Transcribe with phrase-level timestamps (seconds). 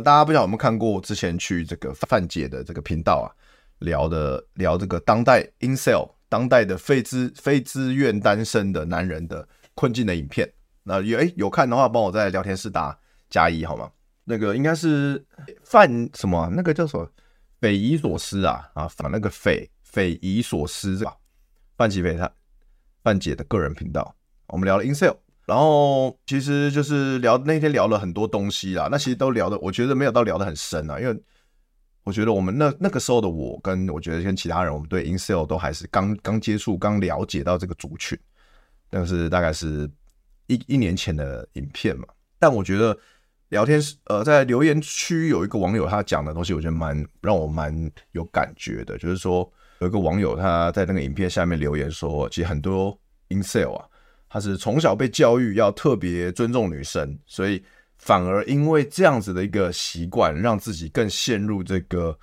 [0.00, 3.28] 大家不知道有没有看过我之前去这个范姐的这个频道啊，
[3.78, 10.50] 聊的聊这个当代 incel 当代的非自非自愿单身的男人的困境的影片。
[10.82, 12.98] 那有哎有看的话，帮我在聊天室打
[13.30, 13.90] 加一好吗？
[14.24, 15.24] 那个应该是
[15.64, 17.10] 范什么、那个叫什么？
[17.60, 21.16] 匪夷所思啊啊，反那个匪匪夷所思是吧？
[21.76, 22.30] 范琪斐他
[23.02, 24.14] 范姐的个人频道，
[24.46, 25.16] 我们聊了 incel。
[25.48, 31.22] 然后其实就是聊那天聊了很多东西啦，那其实都聊的，我觉得没有到聊的很深啊，因为
[32.04, 38.18] 我觉得我们那那个时候的我跟我觉得跟其他人，我们对 incel 都还是刚刚接触、刚了解到这个族群，
[38.90, 39.90] 但是大概是
[40.48, 42.04] 一一年前的影片嘛。
[42.38, 42.94] 但我觉得
[43.48, 52.94] 聊天室呃，在留言区有一个网友他讲的东西，我觉得蛮让我蛮有感觉的，就是说有一个网友他在那个影片下面留言说，其实很多
[53.30, 53.86] incel 啊。
[54.30, 57.62] 他是从小被教育要特别尊重女生，所以
[57.96, 62.14] 反而因为这样子的一个习惯，让自己更陷入这个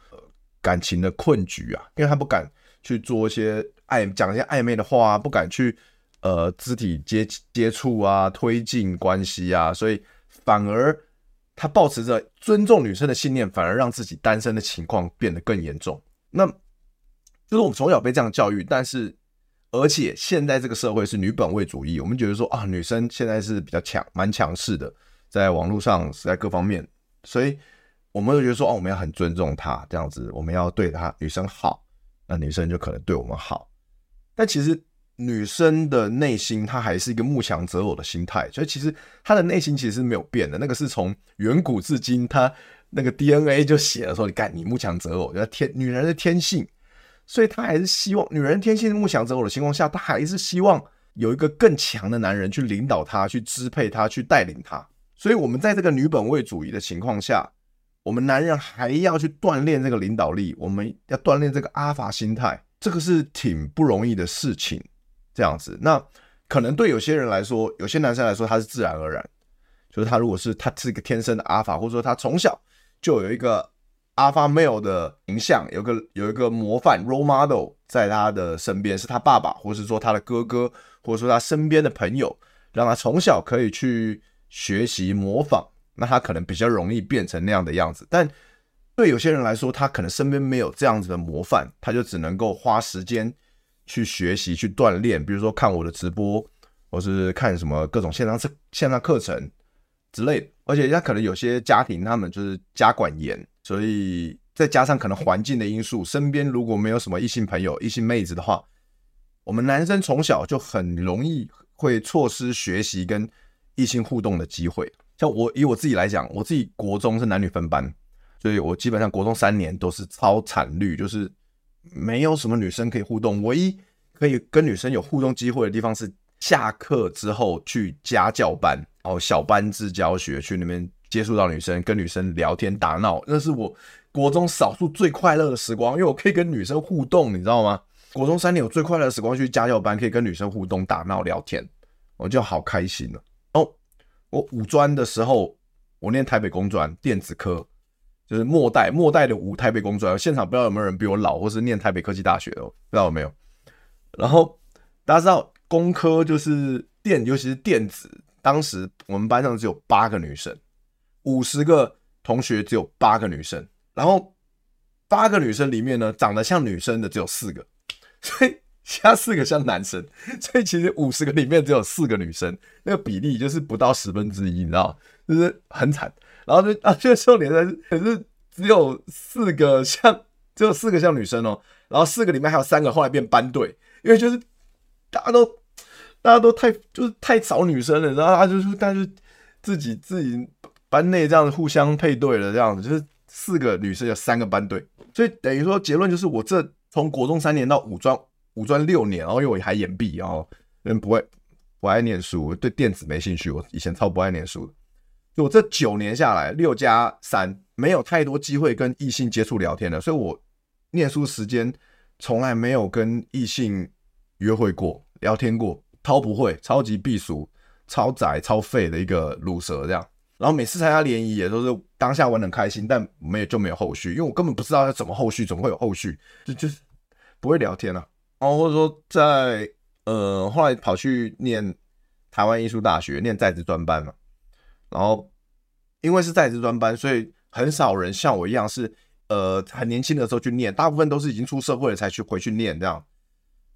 [0.61, 1.83] 感情的困局啊。
[1.95, 2.47] 因为他不敢
[2.83, 5.75] 去做一些暧讲一些暧昧的话啊，不敢去
[6.21, 10.95] 呃肢体接接触啊，推进关系啊，所以反而
[11.55, 15.99] 他抱持着尊重女生的信念，反而让自己单身的情况变得更严重。
[16.29, 19.15] 那就是我们从小被这样教育，但是。
[19.81, 24.93] 而且现在这个社会是女本位主义，我们觉得说啊，女生现在是比较强，蛮强势的，
[25.29, 26.87] 在网络上，在各方面，
[27.23, 27.57] 所以
[28.11, 31.85] 我们会觉得说，哦，我们要很尊重她，这样子，我们要对她女生好，
[32.27, 33.69] 那女生就可能对我们好。
[34.35, 34.81] 但其实
[35.15, 38.93] 女生的内心，她还是一个慕强择偶的心态，所以其实
[39.23, 42.53] 她的内心其实是没有变的，那个是从远古至今，她
[42.89, 46.67] 那个 DNA 就写了说，你看你慕强择偶，叫天女人的天性。
[47.27, 50.83] 所以他还是希望女人天性慕强择偶的情况下，他还是希望
[51.15, 54.87] 有一个更强的男人去领导他、去支配他、去带领他。
[55.15, 57.49] 所以，我们在这个女本位主义的情况下，
[58.03, 64.79] 我们男人还要去锻炼这个领导力，我们要锻炼这个阿法心态，这个是挺不容易的事情。
[65.33, 65.99] 这样子，那
[66.47, 69.29] 可能对有些人来说，有些男生来说，他是自然而然，
[69.89, 72.61] 就是他如果是他是一个天生的阿法，或者说他从小
[73.01, 73.71] 就有一个。
[74.15, 80.71] Alpha male 的形象有个有一个模范 role model 在他的身边，是他爸爸，或是说他的哥哥，
[81.03, 82.37] 或者说他身边的朋友，
[82.71, 88.07] 让他从小可以去学习模仿，那他可能比较容易变成那样的样子。
[88.09, 88.29] 但
[88.95, 93.33] 对有些人来说，他可能身边没有这样子的模范，他就只能够花时间
[93.85, 96.41] 去学习、去锻炼，比如说看我的直播，
[96.89, 99.51] 或是看什么各种线上课线上课程
[100.13, 100.47] 之类的。
[100.63, 103.45] 而且他可能有些家庭，他们就是家管严。
[103.65, 108.63] 所以再加上可能环境的因素，身边如果没有什么异性朋友、异性妹子的话，
[109.43, 113.27] 我们男生从小就很容易会错失学习跟
[113.73, 114.93] 异性互动的机会。
[115.17, 117.91] 像我以我自己来讲，我自己国中是男女分班，
[118.39, 121.27] 所以我基本上国中三年都是超惨绿，就是
[121.81, 123.41] 没有什么女生可以互动。
[123.41, 123.75] 唯一
[124.13, 130.87] 可以跟女生有互动机会的地方是下课之后去家教班，然后小班制教学去那边。
[131.15, 133.73] 接触到女生，跟女生聊天打闹，那是我
[134.11, 137.81] 国中少数最快乐的时光，因为我可以跟女生互动，你知道吗？
[138.11, 141.65] 国中三年我最快乐的时光，去家教班可以跟女生互动、打闹、聊天，
[142.17, 143.23] 我就好开心了。
[143.53, 143.65] 哦，
[144.29, 145.55] 我五专的时候，
[145.99, 147.65] 我念台北工专电子科，
[148.27, 153.31] 就是末代末代的五台北工专，现场不知道有没有人比我老，或是念台北科技大学的，不知道有没有。
[154.17, 154.59] 然后
[155.05, 158.11] 大家知道工科就是电，尤其是电子，
[158.41, 160.53] 当时我们班上只有八个女生。
[161.25, 164.35] 五十个同学只有八个女生，然后
[165.07, 167.65] 八个女生里面呢，长得像女生的只有四个，
[168.21, 170.05] 所以其他四个像男生，
[170.39, 176.13] 所以其实五十个里面只有四个女生，那个比例就是不到十分之一，你知道，就是很惨。
[176.45, 180.21] 然后就啊， 这个重点是，可是只有四个像，
[180.55, 184.39] 只有四个像女生哦，然后四个里面还有三个后来变班队，因为就是
[185.09, 185.45] 大家都
[186.21, 188.99] 大家都太就是太少女生了，然后他就是他就。
[189.61, 190.47] 自己自己
[190.95, 194.81] 班内这样子互相配对了，这样子就是四个女生有三个班队，
[195.13, 198.17] 所以等于说结论就是我这从国中三年到五专
[198.53, 200.47] 五专六年，然后因为我还演毕，哦
[200.83, 201.21] 人不会
[201.81, 204.73] 不爱念书，对电子没兴趣，我以前超不爱念书，
[205.35, 210.41] 就我这九年下来六加三没有太多机会跟异性接触聊天的，所以我
[210.91, 211.73] 念书时间
[212.19, 213.89] 从来没有跟异性
[214.37, 217.49] 约会过聊天过，超不会，超级避俗。
[217.87, 220.03] 超宅超废的一个卤蛇这样，
[220.37, 226.81] 然后每次参加联谊也都是当下玩很开心，但没有就没有后续，因为我根本不知道要怎么后续，怎么会有后续，就就是
[227.39, 228.05] 不会聊天啊。
[228.39, 229.69] 然后或者说在
[230.05, 231.75] 呃后来跑去念
[232.31, 234.13] 台湾艺术大学念在职专班嘛，
[234.89, 235.31] 然后
[236.01, 238.93] 因为是在职专班，所以很少人像我一样是
[239.29, 243.03] 呃很年轻的时候去念，大部分都是已经出社会了才去回去念这样，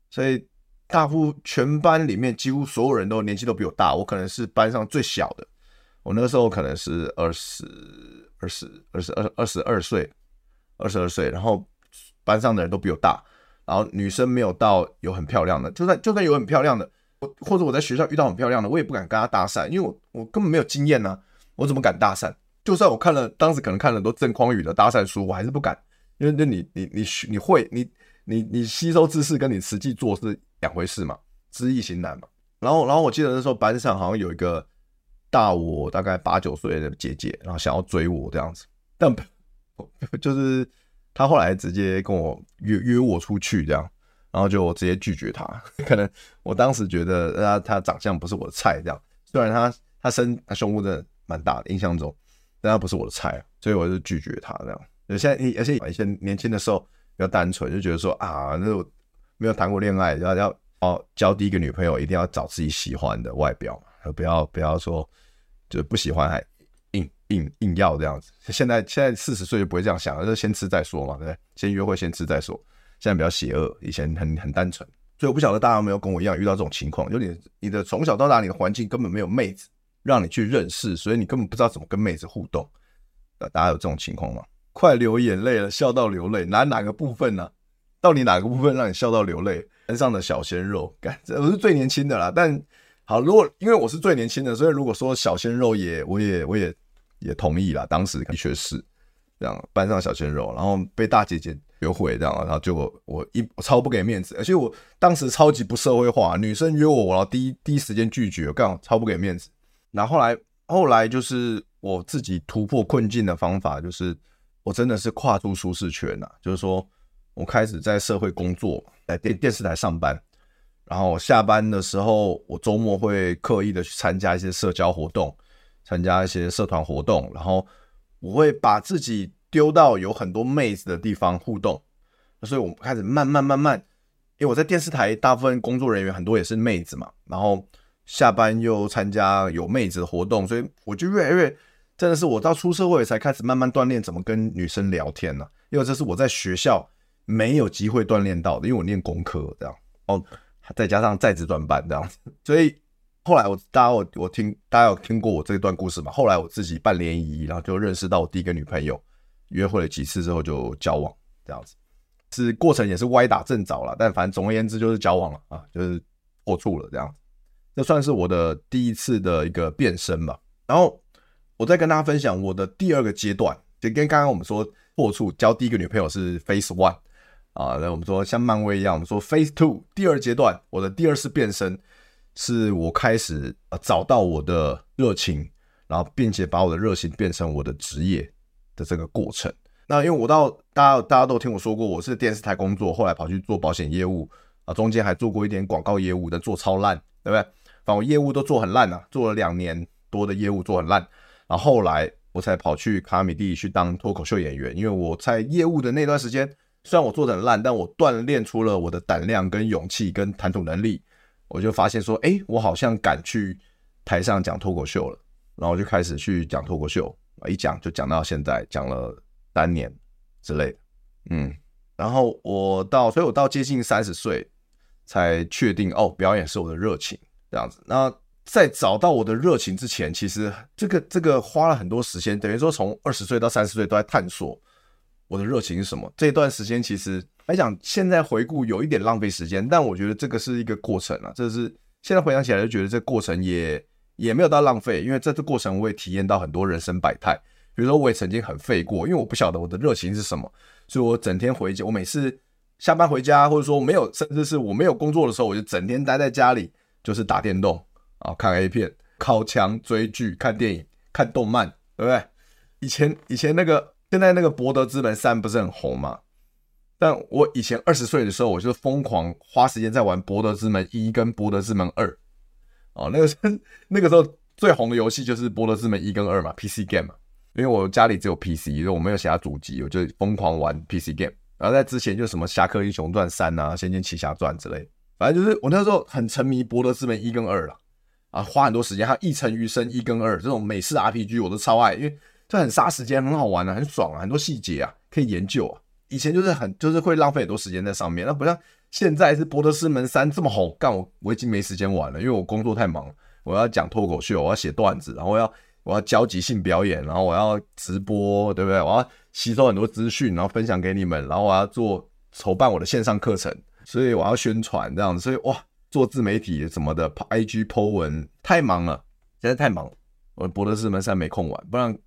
[0.10, 0.48] 所以。
[0.92, 5.48] 大部全班里面几乎所有人都年纪都比我大，我可能是班上最小的。
[6.04, 7.66] 我那个时候可能是二十
[8.40, 10.10] 二十二十二二十二岁，
[10.78, 11.30] 二十二岁。
[11.30, 11.68] 然后
[12.24, 13.24] 班上的人都比我大，
[13.66, 21.20] 然后女生没有到有很漂亮的，就算就算有很漂亮的，我或者我在学校遇到很漂亮的，我也不敢跟她搭讪，因为我我根本没有经验呢、
[21.56, 22.34] 我怎么敢搭讪？
[22.64, 25.78] 就算我看了当时可能看了很多郑匡宇的搭讪书，我还是不敢，
[26.18, 27.90] 因为那你你你你会你
[28.26, 30.40] 你你吸收知识跟你实际做是。
[30.62, 31.18] 两回事嘛，
[31.52, 32.28] 知易行难嘛。
[32.60, 34.68] 然后，然后我记得那时候班上好像有一个
[35.30, 38.66] 大我大概八九岁的姐姐，然后想要追我这样子，
[38.98, 39.14] 但
[40.22, 40.70] 就是
[41.14, 43.90] 他后来直接跟我约约我出去这样，
[44.32, 45.46] 然后就我直接拒绝他。
[45.86, 46.10] 可能
[46.44, 52.16] 我当时觉得他他长相不是我的菜这样，虽然他他身他胸部真的蛮大的，印象中，
[52.62, 54.82] 但他不是我的菜，所以我就拒绝他这样。
[55.08, 56.80] 有现在而且以前年轻的时候
[57.16, 58.86] 比较单纯，就觉得说啊那我。
[59.42, 63.82] 没有谈过恋爱，要要哦交第一个女朋友，一定要找自己喜欢的外表，
[64.16, 65.08] 不要不要说
[65.70, 66.44] 就不喜欢还
[66.92, 68.32] 硬硬硬要这样子。
[68.48, 71.38] 现在现在四十岁就不会这样想了，就先吃再说嘛，对不对？
[71.56, 72.60] 先约会先吃再说。
[73.00, 74.88] 现在比较邪恶，以前很很单纯。
[75.18, 79.68] 所以我不晓得大家有没有跟我一样遇到这种情况，就你你的从小到大你的环境根本没有妹子
[80.02, 82.68] 让你去认识，所以你根本不知道怎么跟妹子互动。
[83.40, 84.44] 呃，大家有这种情况吗？
[84.72, 87.50] 快流眼泪了，笑到流泪，哪哪个部分呢、
[88.00, 89.66] 到底哪个部分让你笑到流泪？
[89.88, 92.32] 身上的小鲜肉，干，这我是最年轻的啦。
[92.34, 92.62] 但
[93.10, 96.72] 好，如果因为我是最年轻的，所以如果说小鲜肉也，我也我也
[97.18, 97.84] 也同意啦。
[97.88, 98.78] 当时的确是
[99.40, 109.50] 这样，班上小鲜肉，然后被大姐姐约会这样，然后结果我一超不给面子，而且我当时超级不社会化，女生约我，我要第一第一时间拒绝，干超不给面子。
[109.90, 114.16] 然后来后来就是我自己突破困境的方法，就是
[114.62, 116.88] 我真的是跨出舒适圈呐，就是说。
[117.36, 120.22] 我开始在社会工作，在电电视台上班，
[120.90, 125.34] 然后下班的时候，我周末会刻意的去参加一些社交活动，
[125.84, 127.66] 参加一些社团活动，然后
[128.20, 131.80] 我会把自己丢到有很多妹子的地方互动，
[132.42, 133.78] 所以我开始慢慢慢慢，
[134.40, 137.64] 因为我在电视台大部分工作人员很多也是妹子嘛，然后
[138.06, 141.56] 下班又参加有妹子的活动，所以我就越来越
[141.96, 146.90] 真的是我到出社会才开始慢慢锻炼怎么跟女生聊天呢，因为这是我在学校。
[147.32, 149.76] 没有机会锻炼到的，因为我念工科这样
[150.08, 150.20] 哦，
[150.76, 152.76] 再加上在职转班这样子， 所以
[153.24, 156.12] 后来我大家我我听大家有听过我这段故事嘛？
[156.12, 159.02] 后来我自己办联谊，然后就认识到我第一个女朋友，
[159.50, 161.14] 约会了几次之后就交往
[161.46, 161.76] 这样子，
[162.32, 166.02] 是过程也是歪打正着了，但反正总而言之就是交往了啊，就是
[166.44, 167.16] 破处了这样子，
[167.76, 170.40] 这算是我的第一次的一个变身吧。
[170.66, 171.02] 然后
[171.58, 176.98] 我再跟大家分享我的第二个阶段，就跟刚刚我们说破处交第一个女朋友是 Phase One。
[177.60, 181.78] 啊，那我们说像漫威一样，我们说 Phase Two 第二阶段，我的第二次变身，
[182.34, 185.46] 是我开始呃找到我的热情，
[185.86, 188.32] 然后并且把我的热情变成我的职业
[188.78, 189.54] 的这个过程。
[189.90, 194.30] 那因为我到大家大家都听我说过，我是电视台工作，后来跑去做保险业务
[194.64, 197.42] 啊，中间还做过一点广告业务，但做超烂，对不对？
[197.84, 201.06] 反正我业务都做很烂啊，做了两年多的业务做很烂，
[201.46, 206.50] 然后后来我才跑去卡米蒂去当脱口秀演员，因为我在业务的那段时间。
[206.84, 211.02] 虽然我做的很烂，但我锻炼出了我的胆量、跟勇气、跟谈吐能力。
[211.48, 213.58] 我就发现说，哎，我好像敢去
[214.06, 215.20] 台上讲脱口秀了。
[215.56, 217.14] 然后我就开始去讲脱口秀，
[217.48, 219.14] 一讲就讲到现在，讲了
[219.54, 219.94] 三年
[220.42, 220.78] 之类的。
[221.32, 221.54] 嗯，
[221.98, 224.50] 然后我到，所以我到接近三十岁
[225.06, 227.20] 才确定，哦，表演是我的热情，
[227.52, 227.84] 这样子。
[227.86, 228.14] 那
[228.46, 234.60] 在找到我的热情之前，其实这个这个花了很多时间，等于说从二十岁到三十岁都在探索。
[235.30, 236.12] 我的热情是什么？
[236.18, 241.32] 这段时间其实来讲，现在回顾有一点浪费时间，但我觉得这个是一个过程啊。
[241.34, 243.82] 这是现在回想起来就觉得这过程也
[244.18, 247.40] 也没有到浪费，因为在这过程我也体验到很多人生百态。
[247.76, 250.52] 比如说，我也曾经很废过，因为我不晓得我的热情是什么，
[250.88, 252.38] 所以我整天回家，我每次
[252.78, 257.82] 下班回家，或者说没有，甚至是我没有工作的时候，我就整天待在家里，就是打电动
[258.18, 262.22] 啊，看 A 片、靠枪、追剧、看电影、看动漫，对不对？
[262.82, 266.20] 以前以前那个，现在那个《博德之门三》不是很红吗？
[266.98, 272.08] 但我以前二十岁的时候，我就疯狂花时间在玩《博德之门一》跟《博德之门二》
[272.94, 273.36] 哦，那个是
[273.88, 274.26] 那个时候
[274.58, 277.16] 最红的游戏就是《博德之门一》跟二嘛，PC game 嘛。
[277.56, 281.34] 因为我家里只有 PC，所以我没有其他主机，我就疯狂玩 PC game。
[281.58, 287.78] 然后在之前就什么《侠客英雄传三》啊，《仙剑奇侠传》之类，反正就是我那时候很沉迷《博德之门一》跟二了
[288.32, 289.06] 啊，花很多时间。
[289.06, 292.18] 还有《一城余生一》跟二这种美式 RPG 我都超爱，因为
[292.50, 295.80] 这很杀时间，很好玩啊，很爽啊，很多细节啊可以研究啊。
[296.10, 298.60] 以前就是很就是会浪费很多时间在上面，那不像
[298.92, 303.14] 现在是《博德斯门三》这么红，干我我已经没时间玩了，因为我工作太忙了，
[303.44, 305.50] 我要讲脱口秀，我要写段子，然后我要。
[305.84, 308.80] 我要交集性表演，然后我要直播，对不对？
[308.80, 313.52] 我要吸收很多资讯，然后分享给你们，然后我要做筹办我的线上课程，
[313.86, 315.58] 所以我要宣传这样子，所以哇，
[315.90, 319.02] 做自媒体什么的，IG po 文太忙了，
[319.42, 319.92] 现在太忙了。
[320.36, 321.98] 我博德斯门三没空玩，不然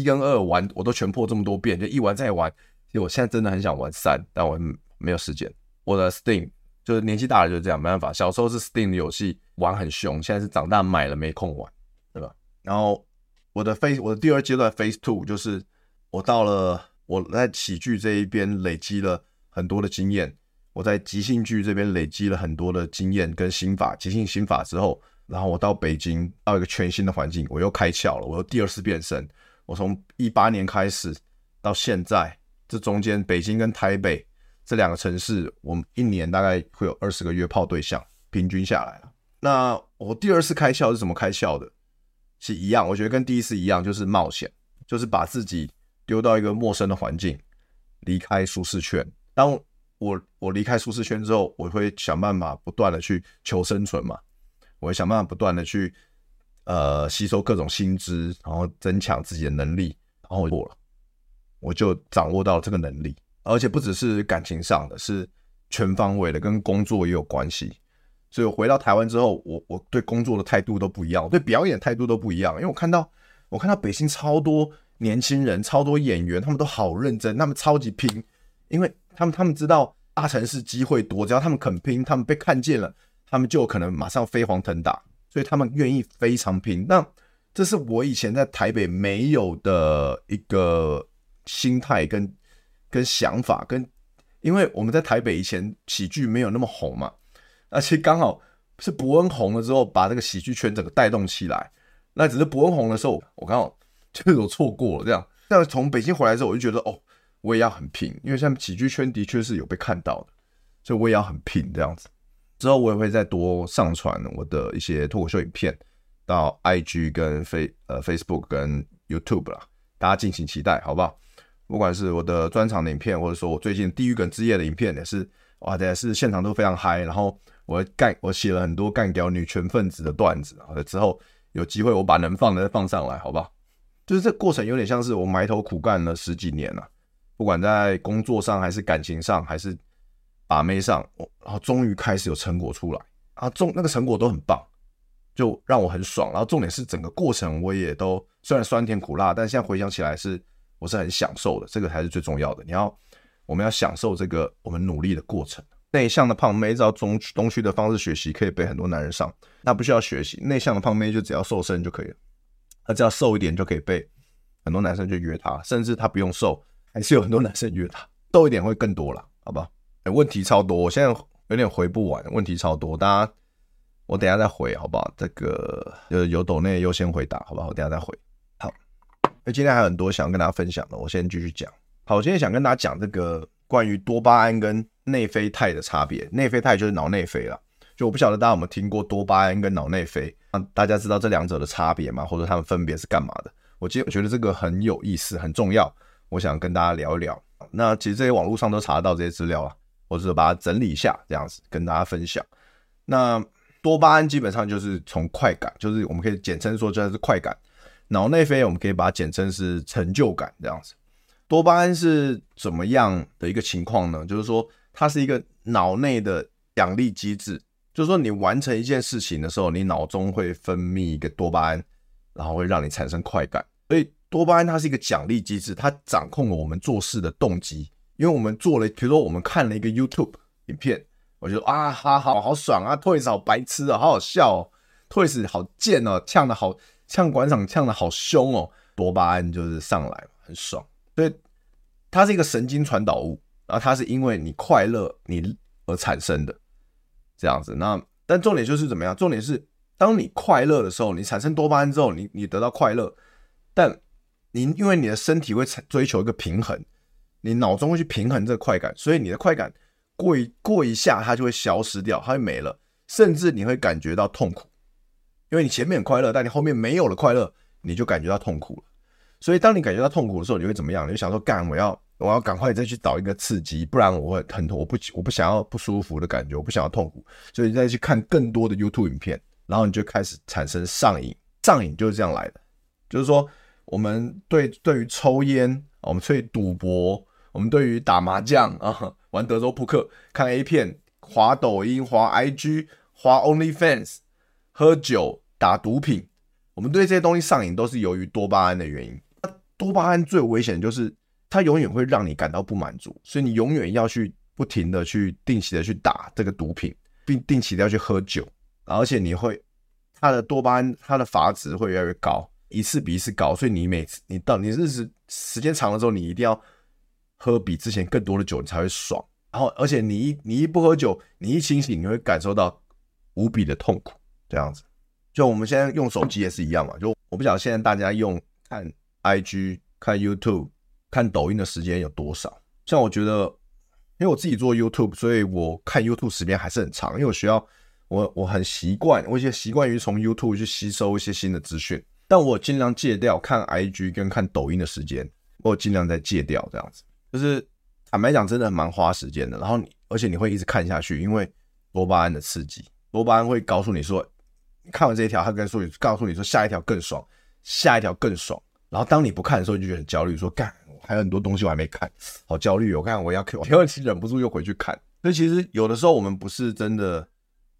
[0.00, 2.52] 一跟二玩我都全破这么多遍，就一玩再玩。
[2.88, 4.58] 其实我现在真的很想玩三，但我
[4.98, 5.52] 没有时间。
[5.84, 6.50] 我的 Steam
[6.84, 8.12] 就是年纪大了就这样，没办法。
[8.12, 11.72] 小时候是 Steam 的游戏玩很凶，现在是长大买了没空玩，
[12.12, 12.34] 对吧？
[12.62, 13.06] 然后。
[13.54, 15.62] 我的 Face，我的第二阶段 Face two 就是
[16.10, 20.36] 我到了我在喜剧这一边累积了很多的经验，
[20.72, 29.24] 我在即兴剧这边累积了很多的经验跟心法，即兴心法之后，然后我到北京到一个全新的环境，我又开窍了，我又第二次变身。
[29.66, 31.14] 我从一八年开始
[31.60, 34.26] 到现在，这中间北京跟台北
[34.64, 39.00] 这两个城市，我们一年大概会有二十个约炮对象，平均下来。
[39.40, 41.70] 那我第二次开窍是怎么开窍的？
[42.38, 44.50] 是一样，我觉得跟第一次一样，就是冒险，
[44.86, 45.70] 就是把自己
[46.04, 47.38] 丢到一个陌生的环境，
[48.00, 49.06] 离开舒适圈。
[49.32, 49.58] 当
[49.98, 54.18] 我我离开舒适圈之后，我会想办法不断的去求生存嘛，
[54.78, 55.94] 我会想办法不断的去
[56.64, 59.96] 呃吸收各种新知，然后增强自己的能力，
[60.28, 60.76] 然后过了，
[61.60, 65.28] 我就掌握到这个能力，而且不只是感情上的，是
[65.70, 67.72] 全方位的，跟工作也有关系。
[68.30, 72.54] 所以我回到台湾之后，我我对工作的态度都不一样，对表演态度都不一样。
[72.54, 73.08] 因为我看到，
[73.48, 74.68] 我看到北京超多
[74.98, 78.24] 年轻人，超多演员，他们都好认真，他们超级拼，
[78.68, 82.92] 因为他们他们知道大城市机会多，只要他们肯拼，他们被看见了，
[83.30, 85.00] 他们就有可能马上飞黄腾达，
[85.34, 86.86] 所以他们愿意非常拼。
[86.88, 87.04] 那
[87.52, 91.04] 这是我以前在台北没有的一个
[91.46, 92.32] 心态跟
[92.88, 93.84] 跟想法，跟
[94.42, 97.12] 因为我们在台北以前喜剧没有那么红嘛。
[97.70, 98.40] 而且刚好
[98.78, 101.72] 是伯恩红了之后，把这个喜剧圈整个带动起来。
[102.12, 103.76] 那只是伯恩红的时候，我刚好
[104.12, 105.26] 就有错过了这样。
[105.48, 107.02] 但从北京回来之后，我就觉得哦，
[107.40, 110.32] 我也要很拼，因为像喜剧圈的确是有被看到的，
[110.84, 112.06] 所以我也要很拼这样子。
[112.64, 115.78] 之后我也会再多上传我的一些脱口秀影片
[116.24, 119.60] 到 IG 跟 Face 呃 Facebook 跟 YouTube 啦，
[119.98, 121.14] 大家敬请期待，好不好？
[121.66, 125.28] 不管是我的专场的影片，或者说我最近地狱梗之夜的影片，也是
[125.58, 127.38] 哇，也是现场都非常嗨，然后。
[127.66, 131.18] 我干，我写了很多干掉女权分子的段子，好的，之后
[131.52, 133.50] 有机会我把能放的再放上来，好不好？
[134.06, 136.86] 就是这过程有点像是我埋头苦干了十几年了，
[137.38, 139.74] 不管在工作上还是感情上还是
[140.46, 141.06] 把妹上，
[141.44, 143.00] 然后终于开始有成果出来
[143.34, 144.62] 啊，重那个成果都很棒，
[145.34, 146.30] 就让我很爽。
[146.30, 150.42] 然后重点是整个过程我也都虽然酸甜苦辣，但现在回想起来是
[150.78, 152.62] 我是很享受的，这个才是最重要的。
[152.64, 152.94] 你要
[153.46, 155.64] 我们要享受这个我们努力的过程。
[155.92, 159.32] 内向的胖妹照中东区的方式学习，可以被很多男人上。
[159.62, 162.16] 那不需要学习，内向的胖妹就只要瘦身就可以了。
[162.84, 164.04] 她只要瘦一点就可以被
[164.64, 166.60] 很多男生去约她，甚至她不用瘦，
[166.92, 168.04] 还是有很多男生约她。
[168.32, 169.70] 瘦一点会更多了，好不好
[170.12, 171.08] 问题超多，我现在
[171.48, 172.96] 有点回不完，问题超多。
[172.96, 173.32] 大家，
[174.06, 175.12] 我等下再回，好不好？
[175.16, 177.68] 这个有有抖内优先回答，好不好？
[177.68, 178.14] 我等下再回。
[178.58, 178.72] 好，
[179.44, 181.72] 那今天还有很多想要跟大家分享的，我先继续讲。
[182.04, 187.58] 好，我今天想跟大家讲这个关于多巴胺跟内啡肽的差别，内啡肽就是脑内啡了。
[187.96, 192.24] 就我不晓得大家有没有听过多巴胺跟脑内啡，那大家知道这两者的差别吗？
[192.26, 193.50] 或者他们分别是干嘛的？
[193.78, 195.90] 我今天觉得这个很有意思，很重要，
[196.28, 197.40] 我想跟大家聊一聊。
[197.70, 199.74] 那其实这些网络上都查得到这些资料啊，
[200.08, 202.44] 或者把它整理一下，这样子跟大家分享。
[203.04, 203.44] 那
[203.82, 207.56] 多巴胺基本上就是从快感，就是我们可以简称说这是快感。
[208.08, 210.94] 脑内啡我们可以把它简称是成就感，这样子。
[211.48, 214.24] 多巴胺是怎么样的一个情况呢？
[214.26, 214.68] 就是说。
[214.96, 217.60] 它是一个脑内的奖励机制，
[217.92, 221.84] 就是说你完成一件事情的时候，你脑中会分泌一个多巴胺，
[222.32, 223.66] 然后会让你产生快感。
[223.88, 227.90] 所以多巴胺它是一个奖励机制，它掌控了我们做事的动机。
[228.16, 230.34] 因为我们做了，比如说我们看了一个 YouTube
[230.66, 231.04] 影片，
[231.40, 234.70] 我觉得啊，好好好爽啊，Toys 好白痴啊，好好笑哦
[235.08, 240.84] ，Toys 好贱哦，呛的好，呛馆长呛的好凶哦，多巴胺就是上来很爽。
[241.16, 241.34] 所以
[242.10, 245.56] 它是一个神经传导物，然后它是因为你快乐你
[245.86, 246.56] 而产生的
[247.36, 247.74] 这样子。
[247.74, 249.14] 那但重点就是怎么样？
[249.16, 249.66] 重点是
[249.98, 253.14] 当你快乐的时候，你产生多巴胺之后，你你得到快乐，
[253.74, 254.00] 但
[254.52, 256.84] 你因为你的身体会追求一个平衡。
[257.46, 259.70] 你脑中会去平衡这个快感，所以你的快感
[260.16, 264.66] 过一过一下，它就会消失掉，它会没了，甚至你会感觉到痛苦，
[265.50, 268.84] 因为你前面很快乐，但你后面没有了快乐，你就感觉到痛苦了。
[269.40, 271.06] 所以当你感觉到痛苦的时候，你会怎么样？
[271.06, 277.22] 你就想说，干，我要我要赶快再去找一个刺激，不然我会很我不我不想要不舒服的感觉，我不想要痛苦，
[277.52, 282.60] 所以你再去看更多的 YouTube 影片，然后你就开始产生上瘾，上瘾就是这样来的，
[283.10, 283.46] 就是说
[283.84, 287.22] 我们对对于抽烟，我们对赌博。
[287.54, 294.16] 我们对于打麻将啊、玩德州扑克、看 A 片、滑抖音、滑 IG、滑 OnlyFans、
[294.72, 296.26] 喝酒、打毒品，
[296.74, 299.20] 我们对这些东西上瘾，都是由于多巴胺的原因。
[299.76, 301.14] 多巴胺最危险的就是
[301.48, 306.92] 它永远会让你感到不满足，所以你永远要去不停的去定期的去打这个毒品，
[307.24, 308.44] 并定期的要去喝酒，
[308.84, 309.62] 而且你会
[310.20, 316.60] 它的多巴胺它的阀值会越来越高，一次比一次高，所以你每次你到你日子时间长了之后，你一定要。
[317.44, 319.22] 喝比之前更多的酒，你才会爽。
[319.52, 322.82] 然后，而且你一你一不喝酒，你一清醒，你会感受到
[323.34, 324.14] 无比的痛苦。
[324.48, 324.82] 这样子，
[325.30, 326.96] 就我们现在用手机也是一样嘛。
[326.98, 328.90] 就我不晓得现在大家用看
[329.22, 330.70] IG、看 YouTube、
[331.10, 332.62] 看抖音的时间有多少。
[332.86, 333.44] 像我觉得，
[334.18, 337.12] 因为我自己做 YouTube，所以我看 YouTube 时间还是很长。
[337.12, 337.62] 因为我需要，
[338.08, 342.02] 我我很习惯，我也习惯于从 YouTube 去吸收一些新的资讯。
[342.26, 347.02] 但我尽量戒掉看 IG 跟看抖音的时间，我尽量在戒掉这样子。
[347.34, 347.60] 就是
[348.08, 349.58] 坦白讲，真的蛮花时间的。
[349.58, 351.52] 然后你，而且你会一直看下去，因为
[351.92, 354.24] 多巴胺的刺激，多巴胺会告诉你说，
[354.92, 357.20] 看完这一条，他跟说你告诉你说下一条更爽，
[357.64, 358.62] 下一条更爽。
[358.88, 362.08] 然后当你不看的时候，你就觉得很焦虑，说干，还有很多东西我还没看，
[362.46, 362.94] 好焦虑。
[362.94, 364.96] 我看我要看，我其实 忍不住又回去看。
[365.20, 367.26] 所以其实有的时候我们不是真的，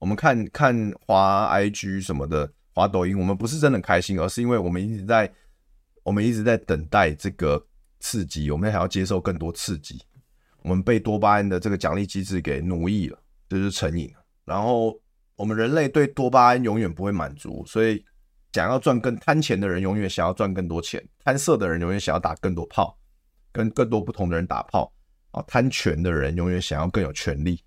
[0.01, 5.33] 我们看看滑 IG 什么的，滑抖音，我们不是真的开心，而是因为我们一直在，
[6.03, 7.64] 我们一直在等待这个。
[8.05, 9.99] 刺激，我们还要接受更多刺激，
[10.62, 14.12] 我们被多巴胺的这个奖励机制给奴役了，这就是成瘾。
[14.45, 15.01] 然后
[15.37, 18.05] 我们人类对多巴胺永远不会满足，所以
[18.53, 22.95] 想要赚更贪钱的人永远想要赚更多钱，贪色的人永远想要打更多炮，
[23.51, 24.93] 跟更多不同的人打炮
[25.31, 27.59] 啊，贪权的人永远想要更有权力，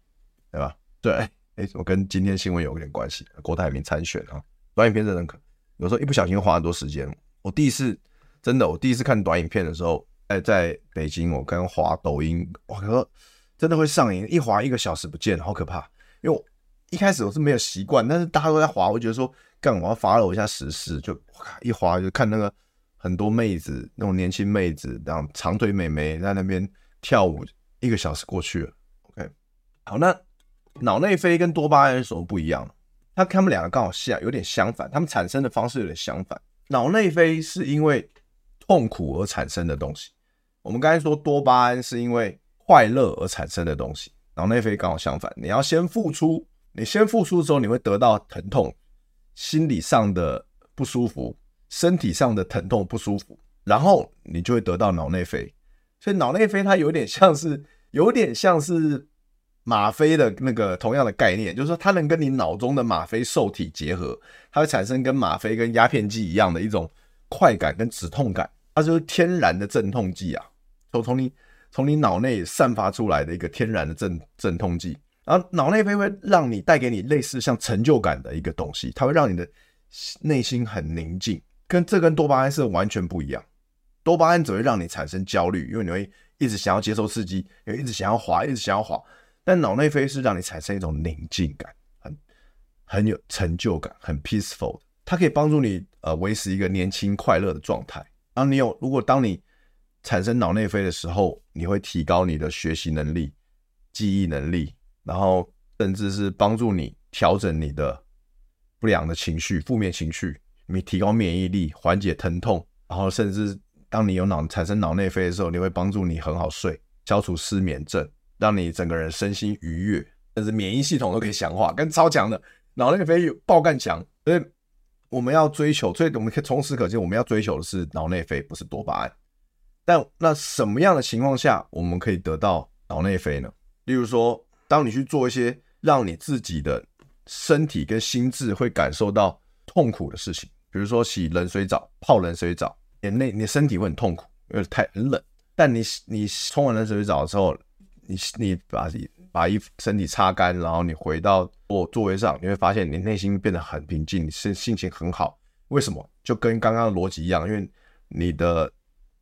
[0.51, 0.77] 对吧？
[1.01, 1.13] 对，
[1.55, 4.39] 哎，我跟今天新闻有一点关系，郭台铭参选啊，
[4.75, 5.35] 短影片真的可，
[5.77, 7.11] 有时候一不小心花很多时间。
[7.41, 7.99] 我第一次
[8.43, 10.06] 真的，我第一次看短影片的时候。
[10.27, 13.09] 在在北京，我刚滑抖音，我说
[13.57, 15.79] 真的会上瘾，一滑一个小时不见，好可怕。
[16.21, 16.43] 因为我
[16.89, 21.17] 一开始我是没有习惯，但是大家都在滑，我觉得说干，我要发了我一下时事，就
[21.61, 22.53] 一滑就看那个
[22.97, 26.69] 很多妹子，那种年轻妹子，然后长腿美眉在那边
[27.01, 27.45] 跳舞，
[27.79, 28.71] 一个小时过去了。
[29.03, 29.29] OK，
[29.85, 30.13] 好，那
[30.81, 32.69] 脑内啡跟多巴胺有什么不一样？
[33.15, 36.39] 它他们两个刚好像有点相反，它们产生的方式有点相反。
[36.67, 38.07] 脑内啡是因为
[38.59, 40.11] 痛苦而产生的东西。
[40.67, 45.31] 我们刚才说多巴胺是因为快乐而产生的东西，脑内啡刚好相反。
[45.37, 48.75] 你要先付出，你先付出之后，你会得到疼痛，
[49.33, 51.33] 心理上的不舒服，
[51.69, 55.55] 身体上的疼痛不舒服，然后你就会得到脑内啡。
[56.01, 59.07] 所以脑内啡它有点像是，有点像是
[59.63, 64.19] 吗啡的那个同样的概念，就是说它能跟你脑中的吗啡受体结合，
[64.51, 66.91] 它会产生跟吗啡跟鸦片剂一样的一种
[67.29, 70.45] 快感跟止痛感，它就是天然的镇痛剂啊。
[70.91, 71.33] 从从你
[71.71, 79.47] 从你脑内散发出来的一个天然的镇镇痛剂，然后脑内啡会让你带给你类似像成就感的一个东西，它会让你的
[80.21, 83.43] 内心很宁静，跟这跟多巴胺是完全不一样。
[84.03, 88.97] 多巴胺只会让你产生焦虑，因为你会一直想要接受刺激，也一直想要滑，一直想要滑。
[89.43, 91.69] 但脑内啡是让你产生一种宁静感，
[91.99, 92.17] 很
[92.85, 94.79] 很有成就感，很 peaceful。
[95.03, 97.99] 它可以帮助你呃维持一个年轻快乐的状态。
[98.33, 99.41] 然后你有如果当你
[100.07, 103.33] 产生脑内啡的时候，你会提高你的学习能力、
[103.91, 108.01] 记忆能力，然后甚至是帮助你调整你的
[108.79, 122.41] 不良的情绪、负面情绪，你提高免疫力、缓解疼痛，然后甚至当你有脑产生脑内啡的时候，你会帮助你很好睡，消除失眠症，让你整个人身心愉悦，甚至免疫系统都可以强化，跟超强的
[122.75, 124.01] 脑内啡爆干强。
[124.23, 124.41] 所以
[125.09, 129.11] 我们要追求，所以我们可以从此可见，我们要追求的是脑内啡，不是多巴胺。
[129.87, 133.49] 但那什么样的情况下我们可以得到脑内啡呢？
[133.85, 136.85] 例如说，当你去做一些让你自己的
[137.25, 145.23] 身体跟心智会感受到痛苦的事情，比如说洗冷水澡、泡冷水澡，你内你身体会很痛苦，因为太很冷。
[145.55, 147.57] 但你你冲完冷水澡的时候，
[148.01, 155.39] 你你把你把衣服身体擦干，然后你回到座座位上，你会发现你内心变得很平静，你心心情很好。
[155.69, 156.09] 为什么？
[156.25, 157.71] 就跟刚刚的逻辑一样，因为
[158.09, 158.69] 你的。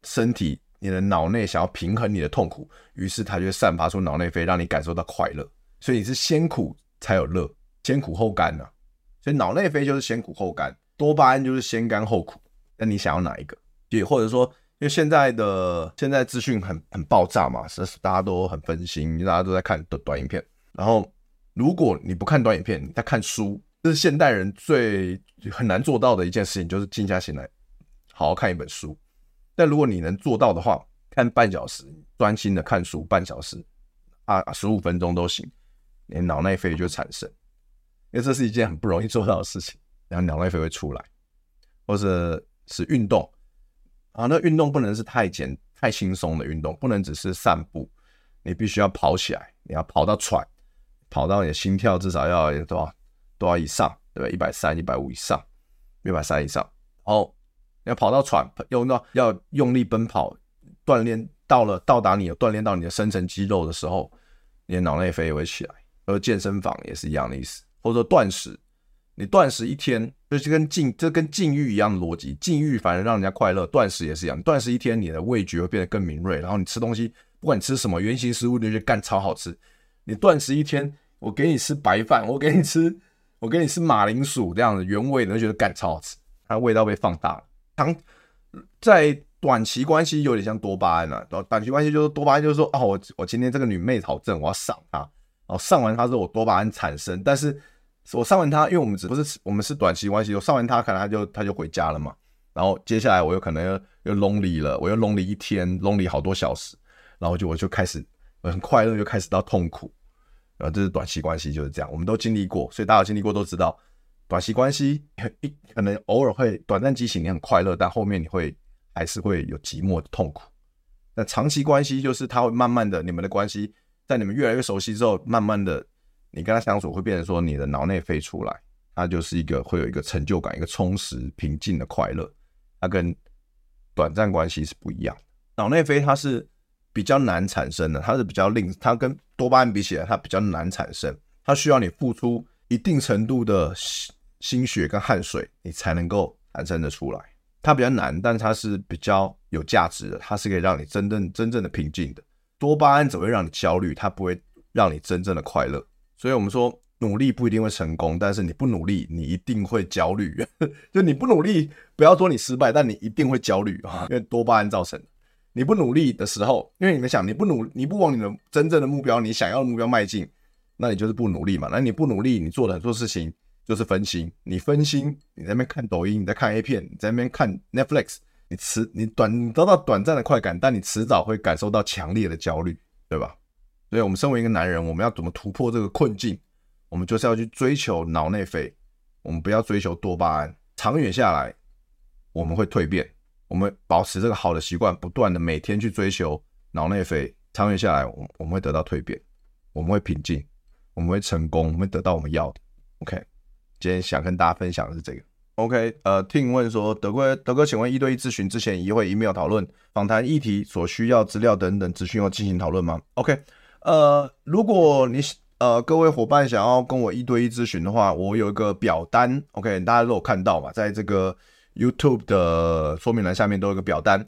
[0.05, 5.45] 身体，你的脑内想要平衡你的痛苦，于是它就会散发出脑内啡，让你感受到快乐。
[5.81, 7.49] 所以你是先苦才有乐，
[7.83, 8.71] 先苦后甘呢、啊。
[9.21, 12.39] 所以脑内啡就是先苦后甘，多巴胺就是先甘后苦。
[12.77, 13.57] 那你想要哪一个？
[13.89, 14.45] 也或者说，
[14.79, 20.43] 因为现在的现在资讯很很爆炸嘛，是大家都很分心，大家都在看短短影片。
[20.73, 21.09] 然后，
[21.53, 25.19] 如果你不看短影片，你在看书，这是现代人最
[25.51, 27.47] 很难做到的一件事情，就是静下心来，
[28.13, 28.97] 好好看一本书。
[29.55, 31.85] 但如果你能做到的话，看半小时，
[32.17, 33.65] 专心的看书半小时，
[34.25, 35.49] 啊，十五分钟都行，
[36.07, 37.29] 你脑内啡就产生，
[38.11, 41.05] 因为这是一件很不容易做到的事情，然后脑内啡会出来，
[41.87, 43.31] 或者是运动，
[44.11, 47.89] 啊，那运动不能是太简太轻松的运动，不能只是散步，
[48.43, 50.45] 你必须要跑起来，你要跑到喘，
[51.09, 52.93] 跑到你的心跳至少要多少
[53.37, 54.33] 多少以上，对不对？
[54.33, 55.41] 一百三、一百五以上，
[56.03, 56.69] 一百三以上，
[57.03, 57.31] 哦。
[57.85, 60.35] 要跑到喘，用到要用力奔跑，
[60.85, 64.11] 锻炼到了到达你有锻炼到你的深层肌肉的时候，
[64.65, 65.75] 你的脑内啡也会起来。
[66.07, 68.55] 而健身房也是一样的意思，或者说断食，
[69.15, 79.57] 你断食一天，就是跟禁这跟禁欲一样的逻辑，禁欲反而让人家快乐，断食也是一样，断食一天，你的味觉会变得更敏锐，然后你吃东西，不管你吃什么原型食物，你就觉得干超好吃。
[80.03, 82.95] 你断食一天，我给你吃白饭，我给你吃，
[83.39, 86.15] 我给你吃马铃薯这样的原味的，你就觉得干超好吃，
[86.47, 87.43] 它味道被放大了。
[87.75, 87.95] 长
[88.79, 95.09] 在短期关系有点像多巴胺啊，短短期关系就是多巴胺，就是说哦，我我今天这个女妹好正，我要上她，然
[95.49, 97.55] 后上完她之后我多巴胺产生，但是
[98.13, 102.15] 我上完她，因为我们只不是我们是短期关系，我上完她可能她就她就回家了嘛，
[102.53, 103.63] 然后接下来我又可能
[104.03, 106.75] 又又 lonely 了，我又 lonely 一天，lonely 好多小时，
[107.19, 108.03] 然后就我就开始
[108.41, 109.93] 很快乐，就开始到痛苦，
[110.57, 113.77] 然后这是短期关系就是这样，我们都经历过，所以大家经历过都知道。
[114.27, 115.05] 短期关系
[115.41, 118.55] 一可能偶尔会短暂激情，你很快乐，但后面你会
[118.93, 120.43] 还是会有寂寞的痛苦。
[121.13, 123.73] 那长期关系就是它会慢慢的，你们的关系
[124.07, 125.85] 在你们越来越熟悉之后，慢慢的
[126.31, 128.61] 你跟他相处会变成说你的脑内飞出来，
[128.95, 132.29] 它就是一个会有一个成就感、一个充实、平静的快乐。
[132.81, 133.15] 它跟
[133.93, 135.21] 短暂关系是不一样的。
[135.55, 136.45] 脑内飞它是
[136.91, 143.73] 比较难产生的，它是比较令它跟多巴胺比起来，它比较难产生，它需要你付出一定程度的。
[143.75, 147.19] 心心血跟汗水，你才能够产生的出来。
[147.63, 150.19] 它比较难，但它是比较有价值的。
[150.19, 152.21] 它是可以让你真正真正的平静的。
[152.59, 154.39] 多巴胺只会让你焦虑，它不会
[154.71, 155.83] 让你真正的快乐。
[156.15, 160.45] 所以我们说，努力不一定会成功，但是你不努力，你一定会焦虑。
[160.93, 165.05] 就你不努力，不要说你失败，但你一定会焦虑啊，因为多巴胺造成的。
[165.53, 170.29] 你不努力的时候，因为你们想，你不努，你不往你的真正的目标，你想要的目标迈进，
[170.77, 171.67] 那你就是不努力嘛。
[171.71, 173.33] 那你不努力，你做的很多事情。
[173.67, 183.35] 就是分心，你分心，你在那边看抖音，你在看 A 片，你在那边看 Netflix，你迟你短你得到短暂的快感，但你迟早会感受到强烈的焦虑，对吧？
[183.89, 186.39] 所以，我们身为一个男人，我们要怎么突破这个困境？
[186.89, 188.71] 我们就是要去追求脑内啡，
[189.23, 190.55] 我们不要追求多巴胺。
[190.75, 191.51] 长远下来，
[192.33, 193.09] 我们会蜕变。
[193.47, 199.19] 我们保持这个好的习惯，不断的每天去追求脑内啡，长远下来，我我们会得到蜕变，
[199.73, 200.45] 我们会平静，
[200.95, 202.55] 我们会成功，我们会得到我们要的。
[202.99, 203.23] OK。
[203.77, 205.21] 今天想跟大家分享的是这个
[205.55, 213.37] ，OK，呃，听问说，德哥，德哥，请问一对一咨询之前一会 email 讨论访谈议题所需要资料等等资讯要进行讨论吗？OK，
[213.81, 215.19] 呃，如果你
[215.59, 221.35] 呃各位伙伴想要跟我一对一咨询的话，我有一个表单，OK，大家都有看到嘛，在这个
[221.75, 224.25] YouTube 的说明栏下面都有一个表单，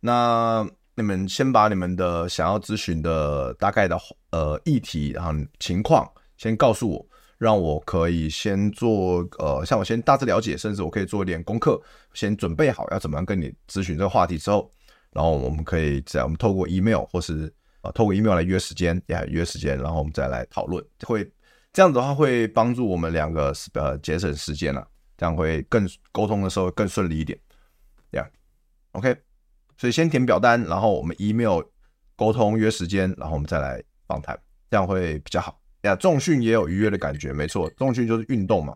[0.00, 3.96] 那你们先把你们的想要咨询的大概的
[4.32, 6.06] 呃议题然后情况
[6.36, 7.06] 先告诉我。
[7.38, 11.80] 让我可以先做，呃，像我先大致了解，甚至我可以做一点功课，
[12.12, 14.68] 先准备好要怎么样跟你咨询这个话题之后，
[15.12, 17.48] 然后我们可以在我们透过 email 或是
[17.82, 21.24] 呃透过 email 来约时间，也约时间，然后我们再来讨论，会
[21.72, 24.84] 这样子的话会帮助我们两个呃节省时间了，
[25.16, 27.38] 这样会更沟通的时候更顺利一点，
[28.10, 28.28] 这样
[28.90, 29.16] ，OK，
[29.78, 31.62] 所以先填表单，然后我们 email
[32.16, 34.38] 沟通约时间，然后我们再来访谈，
[34.70, 35.58] 这样会比较好。
[35.82, 38.74] 呀，重训也有愉悦的感觉，没错，重训就是运动嘛，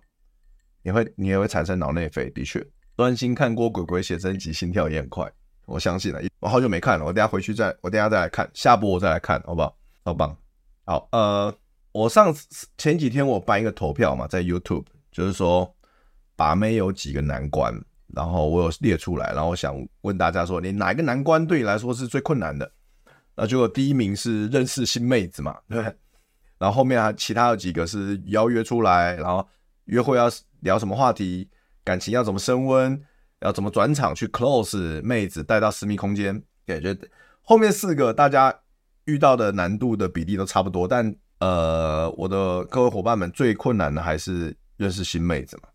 [0.82, 2.64] 你会你也会产生脑内啡，的确。
[2.96, 5.28] 专心看过《鬼鬼写真集》，心跳也很快，
[5.66, 6.20] 我相信了。
[6.38, 9.76] 我好久没看了，我等下回去再，我等下再来看，下播我再来看，好不好？
[10.04, 10.36] 好棒。
[10.84, 11.52] 好，呃，
[11.90, 15.74] 我上次前几天我办一个投票嘛，在 YouTube，就是说
[16.36, 17.74] 把妹有几个难关，
[18.14, 22.70] 然后我有列出来，然后我想问大家说，你哪一个难关对你来说是最困难的？
[23.37, 25.96] 那结果第一名是认识新妹子嘛，对不对？
[26.59, 29.46] 然后后面还其他有几个是邀约出来，然后
[29.87, 31.48] 约会要聊什么话题，
[31.83, 33.01] 感情要怎么升温，
[33.40, 36.96] 要怎么转场去 close 妹子带到私密空间，感觉
[37.42, 38.55] 后面四个大家。
[39.07, 45.68] 遇到的难度的比例都差不多，但呃，我的各位伙伴们最困难的还是认识新妹子嘛。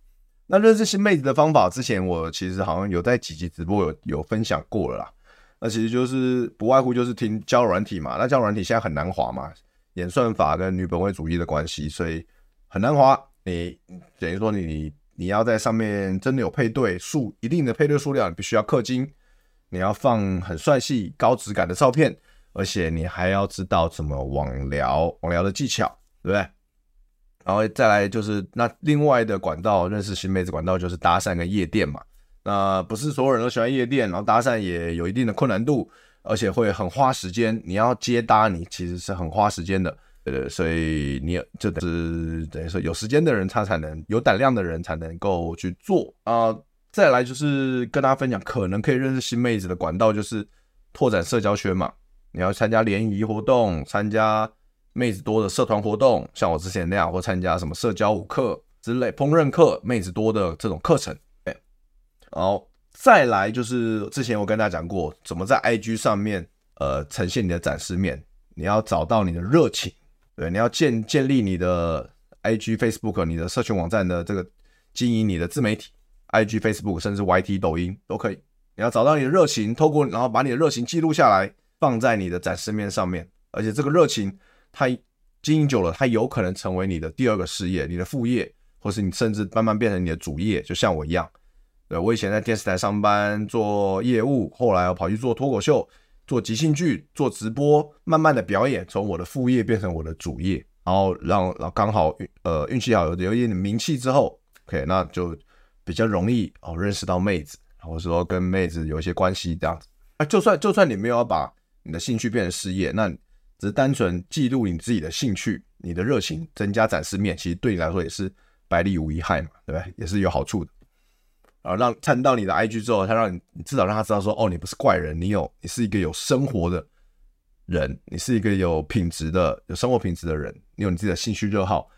[0.48, 5.12] 那认识新妹子的方法，之前我其实好像有在几集直播有有分享过了啦。
[5.60, 8.18] 那其实就是不外乎就是听交友软体嘛。
[8.18, 9.52] 那交友软体现在很难滑嘛，
[9.94, 12.26] 演算法跟女本位主义的关系，所以
[12.68, 13.20] 很难滑。
[13.44, 13.78] 你
[14.20, 19.12] 等于说你你要在上面真的有配对数一定的配对数量，你必须要氪金，
[19.70, 22.18] 你要放很帅气高质感的照片。
[22.54, 25.88] 而且你还要知道怎么网聊，网聊的技巧，
[26.24, 26.48] 对不对？
[27.48, 32.02] 然后再来就是那另外的管道，认识新妹子管道就是搭讪跟夜店嘛。
[32.44, 35.90] 那不是所有人都喜欢夜店，然后搭讪也有一定的困难度，
[36.24, 37.58] 而且会很花时间。
[37.66, 40.50] 你要接搭，你其实是很花时间的，对对。
[40.50, 46.54] 所以你就是等于说有时间的人，他才能有胆量的人才能够去做啊。
[46.92, 50.46] 再来就是跟大家分享，可能可以认识新妹子的管道，就是
[50.92, 51.94] 拓展社交圈嘛。
[52.34, 54.50] 你要参加联谊活动，参加
[54.98, 61.16] 妹子多的社团活动，像我之前那样，或参加什么社交舞课之类、烹饪课、妹子多的这种课程。
[61.44, 61.56] 哎，
[62.32, 66.48] 然后再来就是之前我跟大家讲过，怎么在 IG 上面
[66.80, 68.24] 呃呈现你的展示面，
[68.56, 69.94] 你要找到你的热情，
[70.36, 72.10] 对，你要建建立你的
[72.42, 74.44] IG、Facebook、你的社群网站的这个
[74.94, 75.92] 经营你的自媒体
[76.30, 78.40] ，IG、Facebook 甚至 YT、抖音都可以。
[78.76, 81.54] 你要找到你的热情，透过然后把你的热情记录下来。
[81.80, 84.36] 放在你的展示面上面，而且这个热情，
[84.78, 84.88] 它
[85.42, 91.28] 经营久了，它有可能成为你的第二个事业，你的副业，或是你甚至慢慢变成你的主业，就像我一样。
[91.88, 95.88] 对，我以前在电视台上班做业务，后来我跑去做脱口秀，
[96.28, 105.36] 做即兴剧，做直播，慢慢的表演，从我的副业变成我的主业，然后让然后刚好呃运气好，有有一点名气之后，OK，那就
[105.84, 109.88] 比较容易哦认识到妹子，或者说跟妹子有一些关系这样子。
[110.18, 111.52] 啊，就算就算你没有要把
[111.84, 113.12] 你的兴趣变成事业，那
[113.60, 118.32] 只是单纯记录你自己的兴趣，你的热情增加展示面，其实对你来说也是
[118.68, 119.94] 百利无一害嘛，对不对？
[119.98, 120.72] 也是有好处的。
[121.64, 126.86] 啊，让看到你的 IG 之后，他让你，你至少让他知道说，哦，你不是怪人，你有，你是一个有生活的
[127.66, 131.90] 人，你是一个有品质的、有生活品质的人，你有你自己的兴趣热好、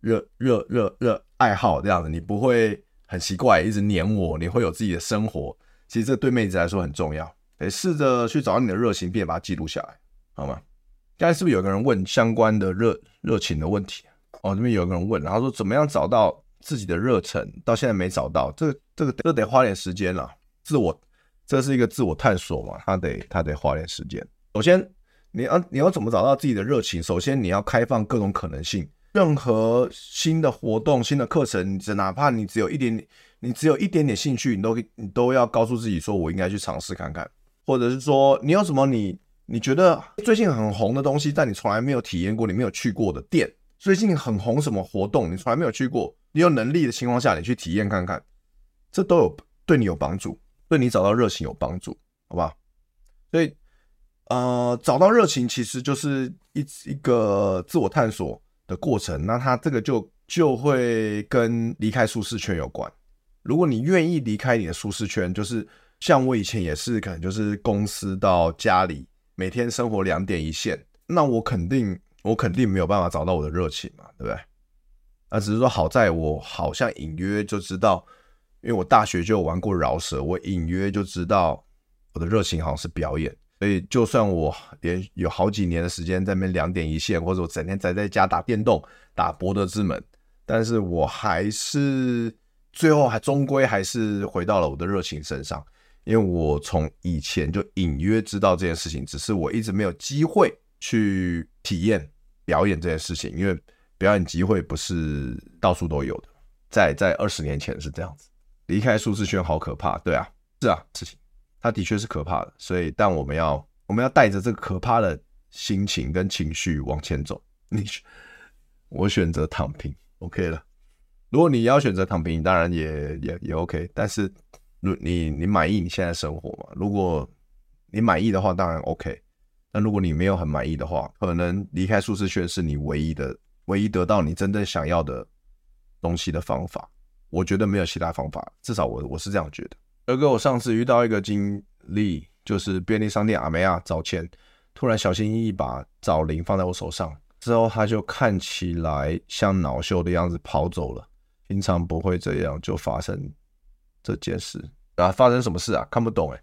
[0.00, 5.54] 热热热热爱好这样子，你不会很奇怪一直黏我，你会有自己的生活。
[5.88, 7.30] 其实这对妹子来说很重要。
[7.58, 9.98] 得试着去找你的热情，并把它记录下来，
[10.32, 10.60] 好吗？
[11.22, 14.02] 刚才是不是有个人问相关的热热情的问题？
[14.42, 17.48] 哦，这边有个人问，然后说怎么样找到自己的热忱？
[17.64, 20.28] 到现在没找到，这这个这得花点时间了。
[20.64, 21.00] 自我，
[21.46, 24.20] 这是一个自我探索嘛，他得他得花点时间。
[24.56, 24.84] 首先，
[25.30, 27.00] 你要你要怎么找到自己的热情？
[27.00, 33.08] 首先，你要开放各种可能性，任何新的活动、新的课程，只哪怕你只有一点点，
[33.38, 37.30] 你只有一点点兴趣，你都你都要告诉自己说，我应该去尝试看看。
[37.64, 48.22] 或者是说，你有什么你你觉得最近很红的东西，但你从来没有体验过，你没有去过的店，最近很红什么活动，你从来没有去过，你有能力的情况下，你去体验看看，
[48.90, 52.52] 这都有对你有帮助，对你找到热情有帮助，好吧？
[53.30, 53.54] 所以，
[54.30, 62.90] 呃，找到热情其实就是一一个自我探索的过程，那它这个就就会跟离开舒适圈有关。
[63.42, 65.66] 如果你愿意离开你的舒适圈，就是。
[66.00, 74.38] 像我以前也是，可能就是公司到家里，每天生活两点一线，那我肯定我肯定没有办法找到我的热情嘛，对不对？
[75.30, 78.04] 那只是说好在我好像隐约就知道，
[78.60, 81.64] 因为我大学就玩过饶舌，我隐约就知道
[82.12, 88.82] 我的热情好像是表演，所以就算我连有好几年的时间在那边两点一线，或者我整天宅在家打电动、
[89.14, 90.02] 打博德之门，
[90.44, 92.30] 但是我还是
[92.72, 95.64] 最后还终归还是回到了我的热情身上。
[96.04, 102.10] 因为我从以前就隐约知道这件事情，只是我一直没有机会去体验
[102.44, 103.30] 表演这件事情。
[103.36, 103.58] 因为
[103.98, 106.28] 表演机会不是到处都有的，
[106.70, 108.28] 在在二十年前是这样子，
[108.66, 109.96] 离开舒适圈好可怕。
[109.98, 110.28] 对啊，
[110.60, 111.16] 是啊，事情
[111.60, 112.52] 它的确是可怕的。
[112.58, 115.16] 所以，但我们要我们要带着这个可怕的
[115.50, 117.40] 心情跟情绪往前走。
[117.68, 117.84] 你
[118.88, 120.62] 我选择躺平，OK 了。
[121.30, 123.88] 如果你要选择躺平，当然也也也 OK。
[123.94, 124.30] 但是，
[124.82, 126.66] 如你你满意你现在生活吗？
[126.74, 127.26] 如果
[127.86, 129.18] 你满意的话，当然 OK。
[129.70, 133.34] 但如果你没有很满意的话，可能离开舒适圈是你唯一的、
[133.66, 135.26] 唯一得到你真正想要的
[136.00, 136.90] 东西的方法。
[137.30, 139.76] 我觉得没有其他方法，至少我我是这样觉得。
[140.06, 144.28] 而哥，我上次遇到一个经历，就是便利商店阿梅亚找钱，
[144.74, 151.08] 突然小心翼翼把找零放在我手上，之后他就看起来像恼羞的样子跑走了。
[151.46, 153.32] 平常不会这样，就发生
[154.02, 154.58] 这件事
[154.96, 155.10] 啊！
[155.12, 155.86] 发生什么事啊？
[155.90, 156.42] 看不懂哎，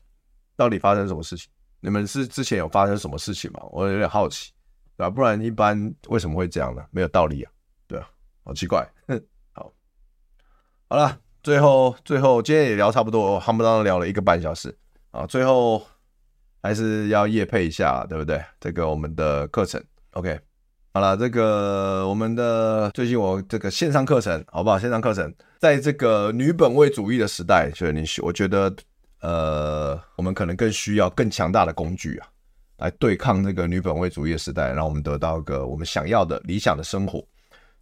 [0.55, 1.49] 到底发生什么事情？
[1.81, 3.61] 你们是之前有发生什么事情吗？
[3.71, 4.51] 我有点好奇，
[4.97, 5.09] 对吧？
[5.09, 6.83] 不然一般为什么会这样呢？
[6.91, 7.51] 没有道理啊，
[7.87, 8.09] 对啊，
[8.43, 8.85] 好奇怪。
[9.07, 9.21] 哼，
[9.53, 9.71] 好，
[10.87, 14.77] 好了，最后最后今天也聊差不多，夯不啷聊了一个半小时
[15.11, 15.85] 啊，最后
[16.61, 18.43] 还是要夜配一下，对不对？
[18.59, 20.39] 这个我们的课程，OK。
[20.91, 24.79] 好了，这个我们的最近我这个线上课程好不好？
[24.79, 28.75] 线上课程在这个女本位主义的时代，所以你，我觉得
[29.21, 32.27] 呃，我们可能更需要更强大的工具啊，
[32.77, 37.23] 来对抗这个女本位主义的时代，让我们得到一个我们想要的理想的生活。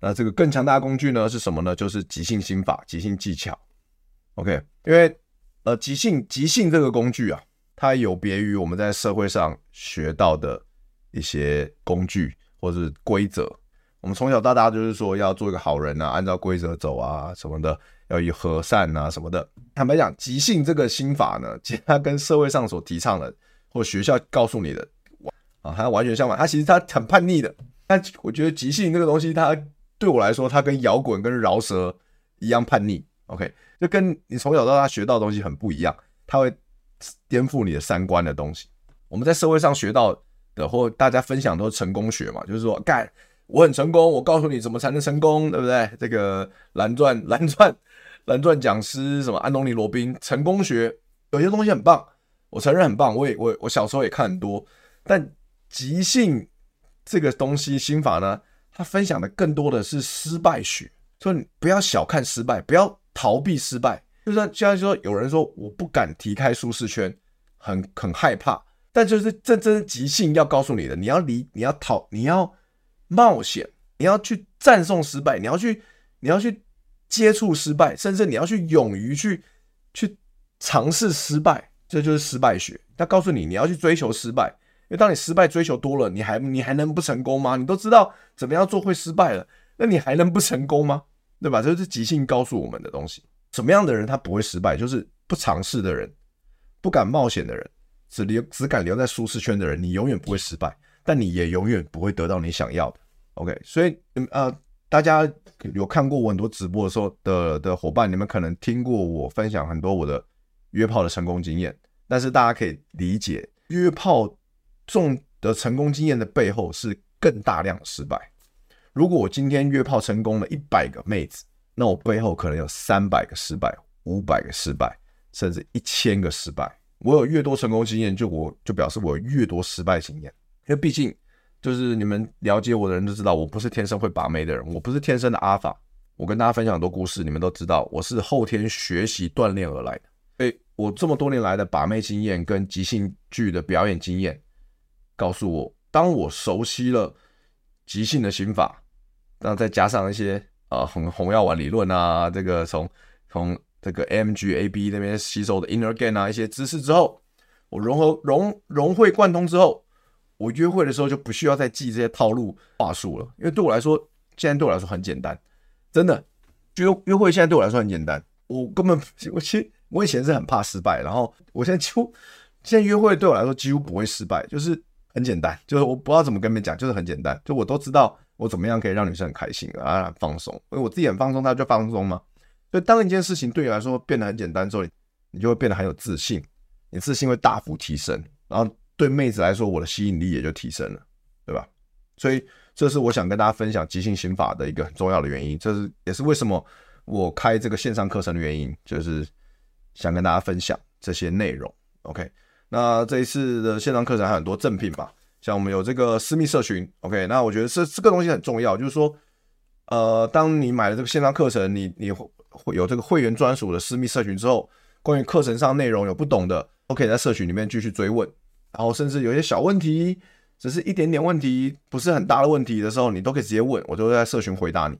[0.01, 1.73] 那这个更强大的工具呢是什么呢？
[1.73, 3.57] 就是即兴心法、即兴技巧。
[4.35, 5.17] OK，因为
[5.63, 7.41] 呃，即兴即兴这个工具啊，
[7.73, 10.61] 它有别于我们在社会上学到的
[11.11, 12.35] 一些工具。
[12.59, 13.47] 或是规则，
[14.01, 19.47] 我们从小到大就是说要做一个好人啊，按照规则走啊什么的，要以和善啊什么的。
[19.75, 23.33] 坦白讲，即兴这个心法呢， 其实它跟社会上所提倡的
[23.69, 24.87] 或学校告诉你的
[25.61, 26.37] 啊，它完全相反。
[26.37, 27.53] 它其实它很叛逆的。
[27.85, 29.55] 但我觉得即兴这个东西，它
[29.97, 31.95] 对我来说，它跟摇滚跟饶舌
[32.39, 33.05] 一样叛逆。
[33.27, 36.51] OK，就跟你从小到大学到的东西很不一样，它会
[37.27, 38.67] 颠覆你的三观的东西。
[39.07, 40.23] 我们在社会上学到。
[40.57, 43.09] 的或大家分享都是成功学嘛，就是说干
[43.45, 45.89] 我很成功，我告诉你怎么才能成功，对不对？
[45.97, 47.73] 这个蓝钻 蓝钻
[48.25, 50.93] 蓝钻讲师什么安东尼罗宾成功学
[51.31, 52.05] 有些东西很棒，
[52.49, 54.65] 我承认很棒，我也我我小时候也看很多，
[55.03, 55.33] 但
[55.69, 56.45] 即兴
[57.05, 58.41] 这个东西心法呢，
[58.73, 60.91] 他分享的更多的是失败学，
[61.21, 67.15] 所以你不要小看失败，不要逃避失败，就是像说有人说我不敢离开舒适圈，
[67.57, 68.61] 很很害怕。
[68.97, 72.51] 但就是这真即兴要告诉你的，你要离，你要逃，你要
[73.09, 75.83] 冒险，你要去战胜失败，你要去，
[76.19, 76.63] 你要去
[77.07, 79.43] 接触失败，甚至你要去勇于去
[79.93, 80.17] 去
[80.59, 82.81] 尝试失败，这就是失败学。
[82.97, 84.51] 他告诉你，你要去追求失败，
[84.89, 87.55] 因为当你失败追求多了，你还你还能不成功吗？
[87.55, 91.03] 你都知道怎么样做会失败了，那你还能不成功吗？
[91.39, 91.61] 对吧？
[91.61, 93.23] 这就是即兴告诉我们的东西。
[93.51, 94.75] 什么样的人他不会失败？
[94.75, 96.11] 就是不尝试的人，
[96.81, 97.69] 不敢冒险的人。
[98.09, 102.99] 只留只敢留在舒适圈的人，你永远不会失败，但你也永远不会得到你想要的。
[103.35, 103.97] OK，所以
[104.31, 104.51] 呃，
[104.89, 105.29] 大家
[105.73, 110.23] 有看过我很多直播的时候的的伙伴，你们可能听过我分享很多我的
[110.71, 114.33] 约炮的成功经验，但是大家可以理解，约炮
[114.85, 118.17] 中的成功经验的背后是更大量的失败。
[118.93, 121.43] 如果我今天约炮成功了一百个妹子，
[121.75, 124.97] 那我背后可能有三百个失败、五百个失败，
[125.33, 126.76] 甚至一千个失败。
[126.99, 130.33] 我有越多成功经验，就我就表示我有越多失败经验，
[130.67, 131.15] 因为毕竟
[131.61, 135.79] 就是你们了解我的人都知道，我不是天生会把妹的人，我不是天生的阿法。
[136.15, 140.01] 我跟大家分享很多故事，你们都知道，我是后天学习锻炼而来的。
[140.37, 144.41] 所以我这么多年来的把妹经验跟即兴剧的表演经验，
[145.15, 147.13] 告诉我，当我熟悉了
[147.85, 148.81] 即兴的心法，
[149.39, 152.89] 然后再加上一些呃红红药丸理论啊，这个从
[153.29, 153.55] 从。
[153.87, 157.21] 这个 MGAB 那边吸收的 Inner Game 啊，一些知识之后，
[157.69, 159.85] 我融合融融会贯通之后，
[160.35, 163.97] 我约会的时候就不需要再记这些套路话术了，因为对我来说，
[164.35, 165.39] 现在对我来说很简单，
[165.91, 166.21] 真的，
[166.75, 168.99] 约约会现在对我来说很简单，我根本
[169.31, 172.13] 我其实我以前是很怕失败，然后我现在几乎
[172.63, 174.79] 现在约会对我来说几乎不会失败，就是
[175.13, 182.21] 很简单，就是我不知道怎么跟你们讲，就是很简单，就我都知道我怎么样可以让女生很开心啊，放松，因为我自己很放松，她就放松嘛。
[182.71, 184.83] 所以，当一件事情对你来说变得很简单之后，
[185.31, 186.43] 你就会变得很有自信，
[186.89, 191.01] 你自信会大幅提升，然后对妹子来说，我的吸引力也就提升了，
[191.45, 191.65] 对吧？
[192.17, 192.45] 所以，
[192.75, 196.65] 这是我想跟大家分享即兴心法的一个很重要的原因，这是也是为什么
[197.05, 199.25] 我开这个线上课程的原因，就是
[199.93, 201.73] 想跟大家分享这些内容。
[202.01, 202.29] OK，
[202.69, 206.89] 那这一次的线上课程还有很多赠品吧，像我们有这个私密社群。
[206.99, 209.15] OK，那我觉得这这个东西很重要，就是说，
[209.85, 212.11] 呃，当你买了这个线上课程，你你。
[212.57, 214.69] 会有这个会员专属的私密社群之后，
[215.01, 218.27] 关于课程上内容有不懂的，都可以在社群里面继续追问。
[218.73, 220.19] 然后甚至有些小问题，
[220.59, 224.97] 只是一点点问题，不是很大的问题的时候，你都可以直接问，我都会在社群回答你。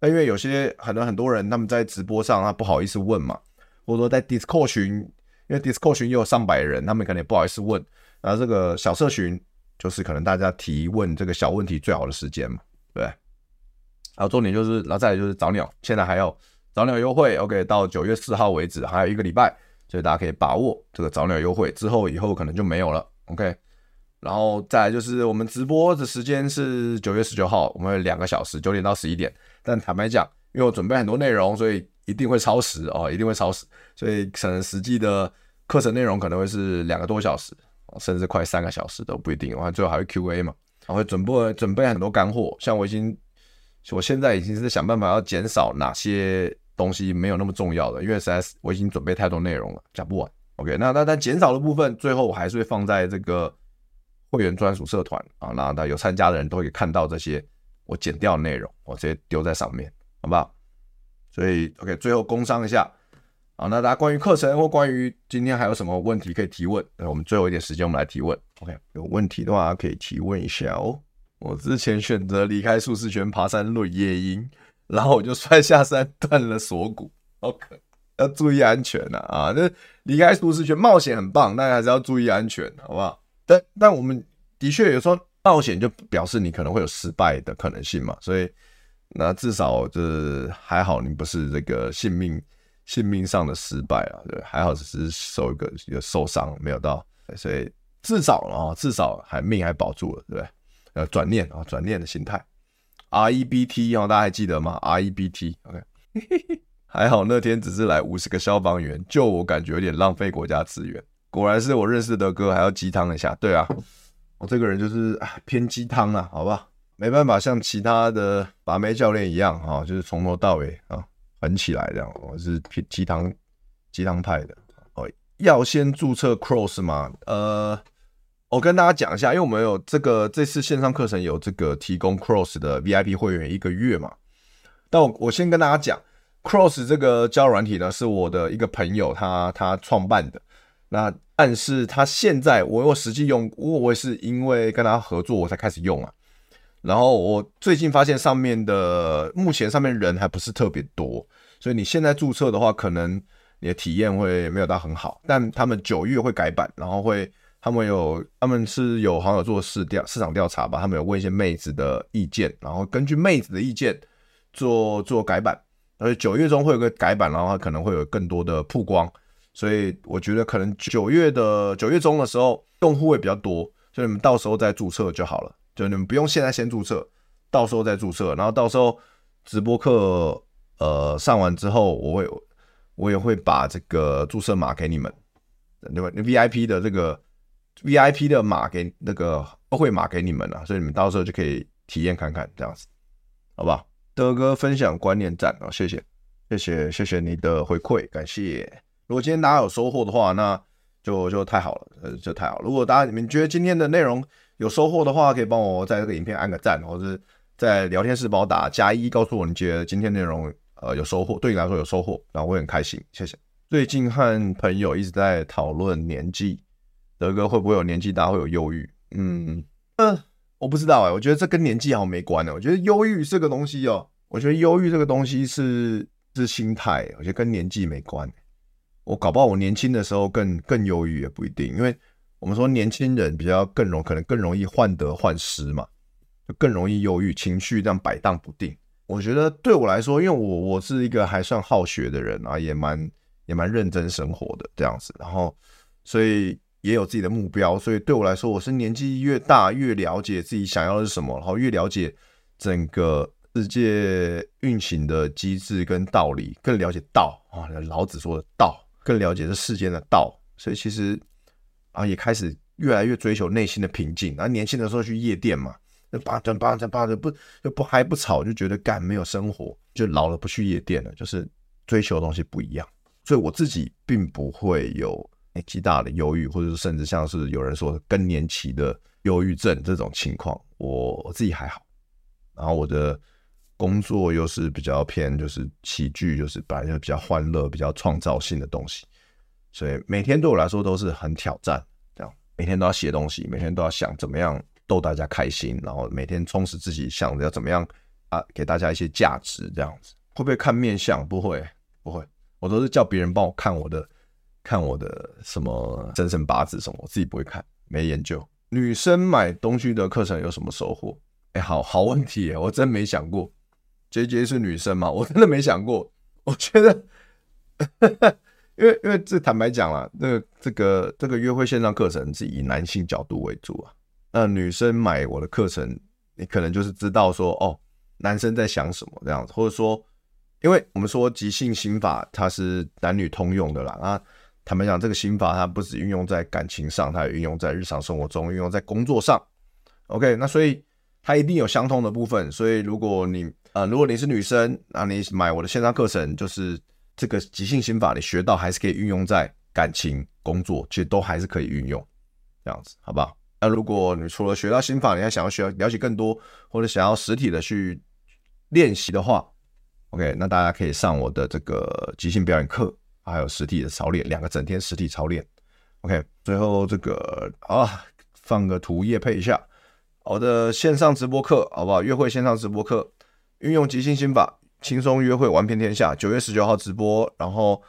[0.00, 3.38] 那因为有些很多很多人他们在直播上他不好意思问嘛，
[3.86, 4.92] 或者说在 Discord 群，
[5.48, 7.82] 因为 Discord 群也有上百人，他们可能也不好意思问。
[8.20, 9.40] 然后这个小社群
[9.78, 12.58] 就是可能大家提问这个小问题最好的时间嘛，
[12.92, 13.04] 对。
[13.04, 16.36] 然后重点就是，然后再来就是找鸟，现在还有
[16.76, 19.50] 早鸟优惠，OK，到九月四号为止还有一个礼拜，
[19.88, 23.56] 所以大家可以把握这个早鸟优惠，之后以后可能就没有了，OK。
[24.20, 29.34] 然后再来就是我们直播的时间是九月十九号，我们有两个小时，九点到十一点。
[29.62, 33.64] 但坦白讲，因为我准备很多内容，所以一定会超时哦，一定会超时。
[33.94, 35.32] 所以可能实际的
[35.66, 37.56] 课程内容可能会是两个多小时，
[37.98, 39.54] 甚至快三个小时都不一定。
[39.54, 40.52] 然后最后还会 Q&A 嘛，
[40.86, 42.54] 然后会准备准备很多干货。
[42.60, 43.16] 像我已经，
[43.92, 50.30] 我现在已经是想办法要减少哪些东西没有那么重要的，因为实在是我已经准备太多内容了，讲不完。
[50.56, 53.52] OK，那那但减少的部分，最后我还是会放在这个。
[54.28, 57.42] 会员专属社团啊，那那有参加的人都可以看到这些
[57.84, 60.52] 我剪掉的内容，我直接丢在上面，好不好？
[61.30, 62.90] 所以 OK，最后工商一下
[63.54, 66.84] 啊，那大家关于课程或关于今天还有什么问题可以提问？
[66.98, 68.36] 那我们最后一点时间，我们来提问。
[68.60, 71.00] OK，有问题的话可以提问一下哦。
[71.38, 74.50] 我之前选择离开舒适圈，爬山录夜音，
[74.86, 77.10] 然后我就摔下山断了锁骨。
[77.40, 77.80] OK，
[78.18, 79.52] 要注意安全呐啊！
[79.54, 79.70] 那
[80.04, 83.22] 离开舒适圈冒险很棒，但还是要注意安全，好不好？
[83.44, 84.24] 但但我们
[84.58, 88.50] 的确有时候冒险就表示你可能会有失败的可能性嘛，所以
[89.10, 92.42] 那至少就是还好你不是这个性命
[92.84, 97.04] 性命上的失败啊，对，还好只是受一个有受伤没有到，
[97.36, 97.70] 所以
[98.02, 100.48] 至少啊至少还命还保住了，对不对？
[100.94, 102.42] 呃，转念啊转念的心态
[103.10, 105.80] ，R E B T 哦，大家还记得吗？R E B T，OK，
[106.86, 111.02] 还好那天只是来五十个消防员，就我感觉有点浪费国家资源。
[111.30, 113.34] 果然是我认识的哥，还要鸡汤一下。
[113.36, 113.68] 对啊，
[114.38, 121.04] 我这个人就是偏鸡汤啊，好吧，没办法像其他的把妹教练一样啊，就是从头到尾啊
[121.40, 122.10] 狠起来这样。
[122.22, 123.30] 我是偏鸡汤
[123.92, 124.56] 鸡汤派的
[124.94, 125.06] 哦。
[125.38, 127.12] 要先注册 Cross 吗？
[127.26, 127.78] 呃，
[128.56, 134.10] 我跟大家讲一下，因为我们有这个这次线上课程有这个提供 Cross 的 VIP 会员一个月嘛。
[134.88, 136.00] 但我我先跟大家讲
[136.42, 140.40] ，Cross 这个交友软体呢，是我的一个朋友他他创办的。
[140.88, 146.10] 那但是他现在我有实际用，我我也是因为跟他合作我才开始用啊。
[146.80, 151.26] 然后我最近发现上面的目前上面人还不是特别多，
[151.60, 153.20] 所以你现在注册的话，可能
[153.58, 155.20] 你的体验会没有到很好。
[155.26, 157.30] 但他们九月会改版，然后会
[157.66, 164.00] 他们有他们是有好像有做市调市场调查吧，他们有问一些妹子的意见，然后根据妹子的意见
[164.52, 165.60] 做做改版，
[165.98, 169.12] 而且九月中会有个改版，然后可能会有更多的曝光。
[169.52, 175.52] 所以我觉得可能九月的九月中的时候用户会比较多，所以你们到时候再注册就好了。
[175.74, 177.04] 就你们不用现在先注册，
[177.50, 178.32] 到时候再注册。
[178.36, 178.96] 然后到时候
[179.44, 180.40] 直播课
[180.78, 182.28] 呃上完之后，我会
[182.94, 185.12] 我也会把这个注册码给你们，
[185.92, 187.20] 对吧？VIP 的这个
[187.82, 192.86] VIP 的码给那个优惠码给你们了，所以你们到时候就可以体验看看这样子，
[193.54, 193.86] 好不好？
[194.14, 196.02] 德哥分享观念赞哦，谢谢
[196.50, 198.82] 谢谢谢谢你的回馈，感谢。
[199.06, 200.60] 如果今天大家有收获的话，那
[201.02, 202.64] 就就太好了，呃，就太好了。
[202.64, 204.24] 如果大家你们觉得今天的内容
[204.56, 207.20] 有收获的话，可以帮我在这个影片按个赞，或者是
[207.58, 213.36] 在聊天室帮我打加一，告诉我你觉得今天内容呃有收获，对你来说有收获，然后我会很开心，谢谢。
[213.68, 216.62] 最近和朋友一直在讨论年纪，
[217.18, 218.88] 德哥会不会有年纪大会有忧郁？
[219.12, 219.64] 嗯
[219.96, 220.24] 呃，
[220.58, 222.52] 我不知道哎、我觉得这跟年纪好像没关的。
[222.52, 228.30] 我觉得忧郁这个东西哦，我觉得忧郁这个东西是是心态，我觉得跟年纪没关。
[229.04, 231.96] 我搞不好我年轻的时候更更忧郁也不一定，因为
[232.38, 235.86] 我们说年轻人比较更容可能更容易患得患失嘛，
[236.46, 238.76] 就更容易忧郁，情绪这样摆荡不定。
[239.06, 243.10] 我觉得对我来说，因为我我是一个还算好学的人啊，也蛮
[243.46, 245.56] 也蛮认真生活的这样子，然后
[246.04, 252.14] 所以也有自己的目标，所以对我来说，我是年纪越大越了解自己想要的是什么，然后越了解
[252.58, 258.82] 整个世界运行的机制跟道理，更了解道啊，老子说的道。
[259.02, 261.16] 更了解这世间的道，所以其实
[261.92, 264.34] 啊也开始越来越追求内心的平静。
[264.34, 265.74] 然后年轻的时候去夜店嘛，
[266.10, 267.30] 那八转八转八的不
[267.62, 269.76] 就不嗨不吵，就觉得干没有生活。
[269.94, 271.48] 就老了不去夜店了，就是
[271.86, 272.84] 追求的东西不一样。
[273.24, 281.80] 所以我自己并不会有年纪大的忧郁，或者是甚至像是有人说更年期的忧郁症这种情况，我自己还好。
[282.54, 283.18] 然后我的。
[283.78, 289.04] 工作又是比较偏，就是喜剧，就是本来就比较欢乐、比较创造性的东西，
[289.70, 291.78] 所以每天对我来说都是很挑战。
[292.14, 297.86] 这样每天都要写东西，每天都要想怎么样逗大家开心，然后每天充实自己，想着要怎么样
[298.30, 301.22] 啊，给大家一些价值，这样子会不会看面相？
[301.28, 301.62] 不会，
[302.02, 302.26] 不会，
[302.58, 304.08] 我都是叫别人帮我看我的，
[304.66, 308.44] 看我的什么生辰八字什么，我自己不会看，没研究。
[308.70, 311.16] 女生买东西的课程有什么收获？
[311.52, 313.48] 哎，好好问题耶，我真没想过。
[314.10, 315.08] 杰杰是女生吗？
[315.08, 316.12] 我真的没想过。
[316.42, 317.04] 我觉得，
[318.76, 323.92] 因为因为这坦白讲啦，那个、这个这个约会线上课程是以男性角度为主啊。
[324.32, 325.96] 那女生买我的课程，
[326.34, 327.78] 你可能就是知道说，哦，
[328.16, 330.04] 男生在想什么这样子，或者说，
[330.62, 333.92] 因为我们说即兴心法它是男女通用的啦。
[333.92, 334.20] 啊，
[334.66, 339.40] 坦白讲，这个心法它不只运用在感情上，它也运用在日常生活中，运用在工作上。
[340.08, 340.84] OK，那所以
[341.22, 342.50] 它一定有相通的部分。
[342.50, 346.76] 所以如果你、呃，如果你是女生，那你买我的线上课程，就是
[347.16, 352.04] 这个即兴心法，你学到还是可以运用在感情、工作，其实都还是可以运用，
[352.64, 353.36] 这样子，好不好？
[353.60, 356.36] 那如果你除了学到心法，你还想要学了解更多，
[356.68, 358.02] 或者想要实体的去
[358.70, 359.48] 练习的话
[360.10, 362.92] ，OK，那大家可以上我的这个即兴表演课，
[363.32, 365.44] 还有实体的操练，两个整天实体操练。
[366.00, 368.04] OK，最后这个啊，
[368.42, 369.60] 放个图页配一下
[370.24, 372.02] 我的线上直播课，好不好？
[372.02, 373.10] 约会线上直播课，
[373.58, 376.14] 运用即兴心法，轻松约会，玩遍天下。
[376.14, 377.82] 九月十九号直播，然后。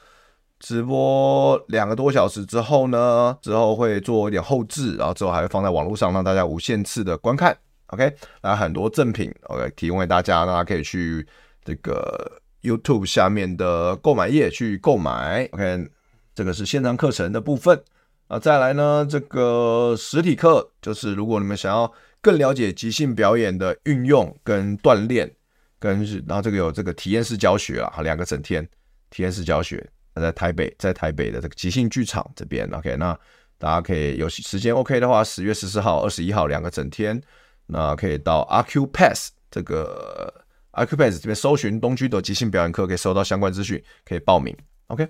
[0.59, 7.55] 直播两个多小时之后呢，之后会做一点后置，然后之后还会放在网络上让大家无限次的观看。
[7.89, 8.11] OK，
[8.41, 11.23] 那很多赠品，OK，提供给大家，大家可以去
[11.63, 15.47] 这个 YouTube 下面的购买页去购买。
[15.51, 15.87] OK，
[16.35, 17.81] 这个是线上课程的部分
[18.27, 18.37] 啊。
[18.37, 21.91] 再来呢，这个实体课就是如果你们想要
[22.21, 25.31] 更了解即兴表演的运用跟锻炼，
[25.79, 28.67] 跟然后这个有这个体验式教学啊，两个整天
[29.09, 29.89] 体验式教学。
[30.19, 33.15] 在台北，在台北的这个即兴剧场这边，OK，那
[33.59, 37.21] 大家可以有时间 OK 的话，十月十四号、二十一号两个整天，
[37.67, 40.33] 那可以到 RQ Pass 这个
[40.77, 44.55] Accupass 这边搜寻东区的即兴表演课，可以收到相关资讯，可以报名。
[44.87, 45.07] OK，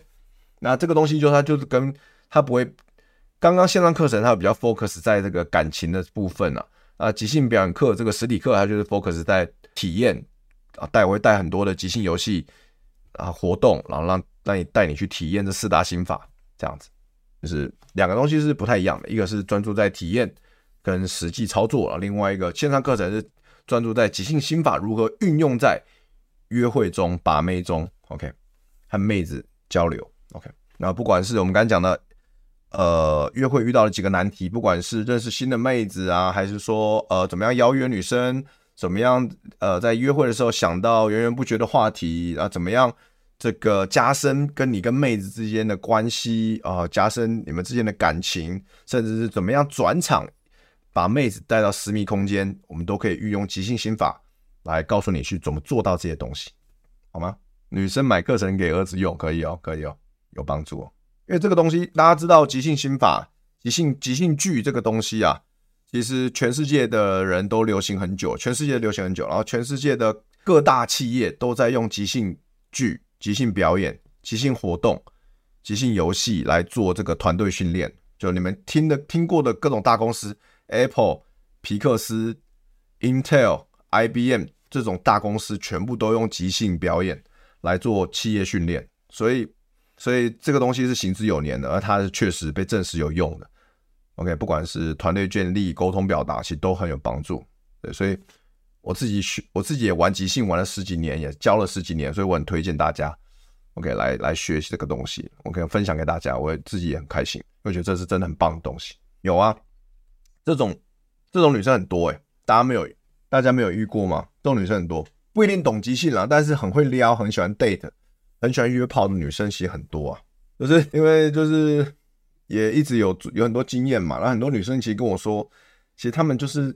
[0.59, 1.93] 那这个东西就它就是跟
[2.29, 2.65] 它不会，
[3.39, 6.65] 刚刚线上课程它比较 focus 在这个感情的部分啊，
[6.97, 10.25] 啊，即兴表演课这个实体课它就是 focus 在体验
[10.77, 12.45] 啊，带我会带很多的即兴游戏
[13.13, 14.23] 啊活动，然后让。
[14.47, 16.25] 让你带你去体验这四大心法，
[16.57, 16.87] 这样子
[17.41, 20.33] 就是两个东西是不太一样的，一个是专注在体验
[20.81, 23.21] 跟实际操作了，另外一个线上课程是
[23.67, 25.79] 专注在即兴心法如何运用在
[26.47, 28.31] 约会中、把妹中，OK，
[28.87, 30.49] 和妹子交流，OK。
[30.77, 32.01] 那不管是我们刚才讲的，
[32.71, 38.43] 呃，约会遇到了几个难题，不管是认识新的妹子啊，还是说呃怎么样邀约女生，
[38.75, 42.91] 怎么样呃在约会的时候想到源源不绝的话题啊，怎么样？
[43.39, 50.27] 这个加深跟你跟妹子之间的关系啊、加深你们之间的感情，甚至是怎么样转场，
[50.97, 54.19] 把妹子带到私密空间，我们都可以运用即兴心法
[54.63, 56.49] 来告诉你去怎么做到这些东西，
[57.11, 57.37] 好吗？
[57.69, 59.95] 女生买课程给儿子用可以哦，可以哦，
[60.31, 60.91] 有帮助哦。
[61.27, 63.29] 因为这个东西大家知道，即兴心法、
[63.61, 65.39] 即兴即兴剧这个东西啊，
[65.91, 72.35] 其实全世界的人都流行很久，全世界流行很久，然后全世界的各大企业都在用即兴
[72.71, 72.99] 剧。
[73.19, 74.99] 即兴表演、即兴活动、
[75.61, 80.35] 即兴游戏来做这个团队训练，就你们听的、听过的各种大公司
[80.67, 81.21] ，Apple、
[81.61, 82.39] 皮克斯、
[82.99, 87.23] Intel、IBM 这种大公司，全部都用即兴表演
[87.61, 88.87] 来做企业训练。
[89.09, 89.47] 所以，
[89.97, 93.49] 所以这个东西是行之有年的，而它是确实被证实有用的。
[94.15, 97.43] OK，不管是团队建立、沟通表达，其实都很有帮助。
[97.81, 98.17] 对，所以。
[98.81, 103.13] 我自己学，我自己也玩即兴玩了十几年，也教了十几年，所以我很推荐大家
[103.73, 108.95] ，OK 来来学习这个东西，OK 分享给大家，我自己也很开心，我觉得这是真的很棒的东西。
[109.23, 109.53] 有啊，
[110.47, 110.73] 这种
[111.29, 112.87] 这种女生很多诶、大家没有，
[113.27, 114.25] 大家没有遇过吗？
[114.41, 117.89] 这种女生很多，不一定懂即兴啦，但是很会撩，很喜欢 date，
[118.39, 120.21] 很喜欢约炮的女生其实很多啊，
[120.57, 121.85] 就是因为就是
[122.47, 125.45] 也一直有有很多经验嘛，然后很多女生其实跟我说，
[125.97, 126.73] 其实他们就是。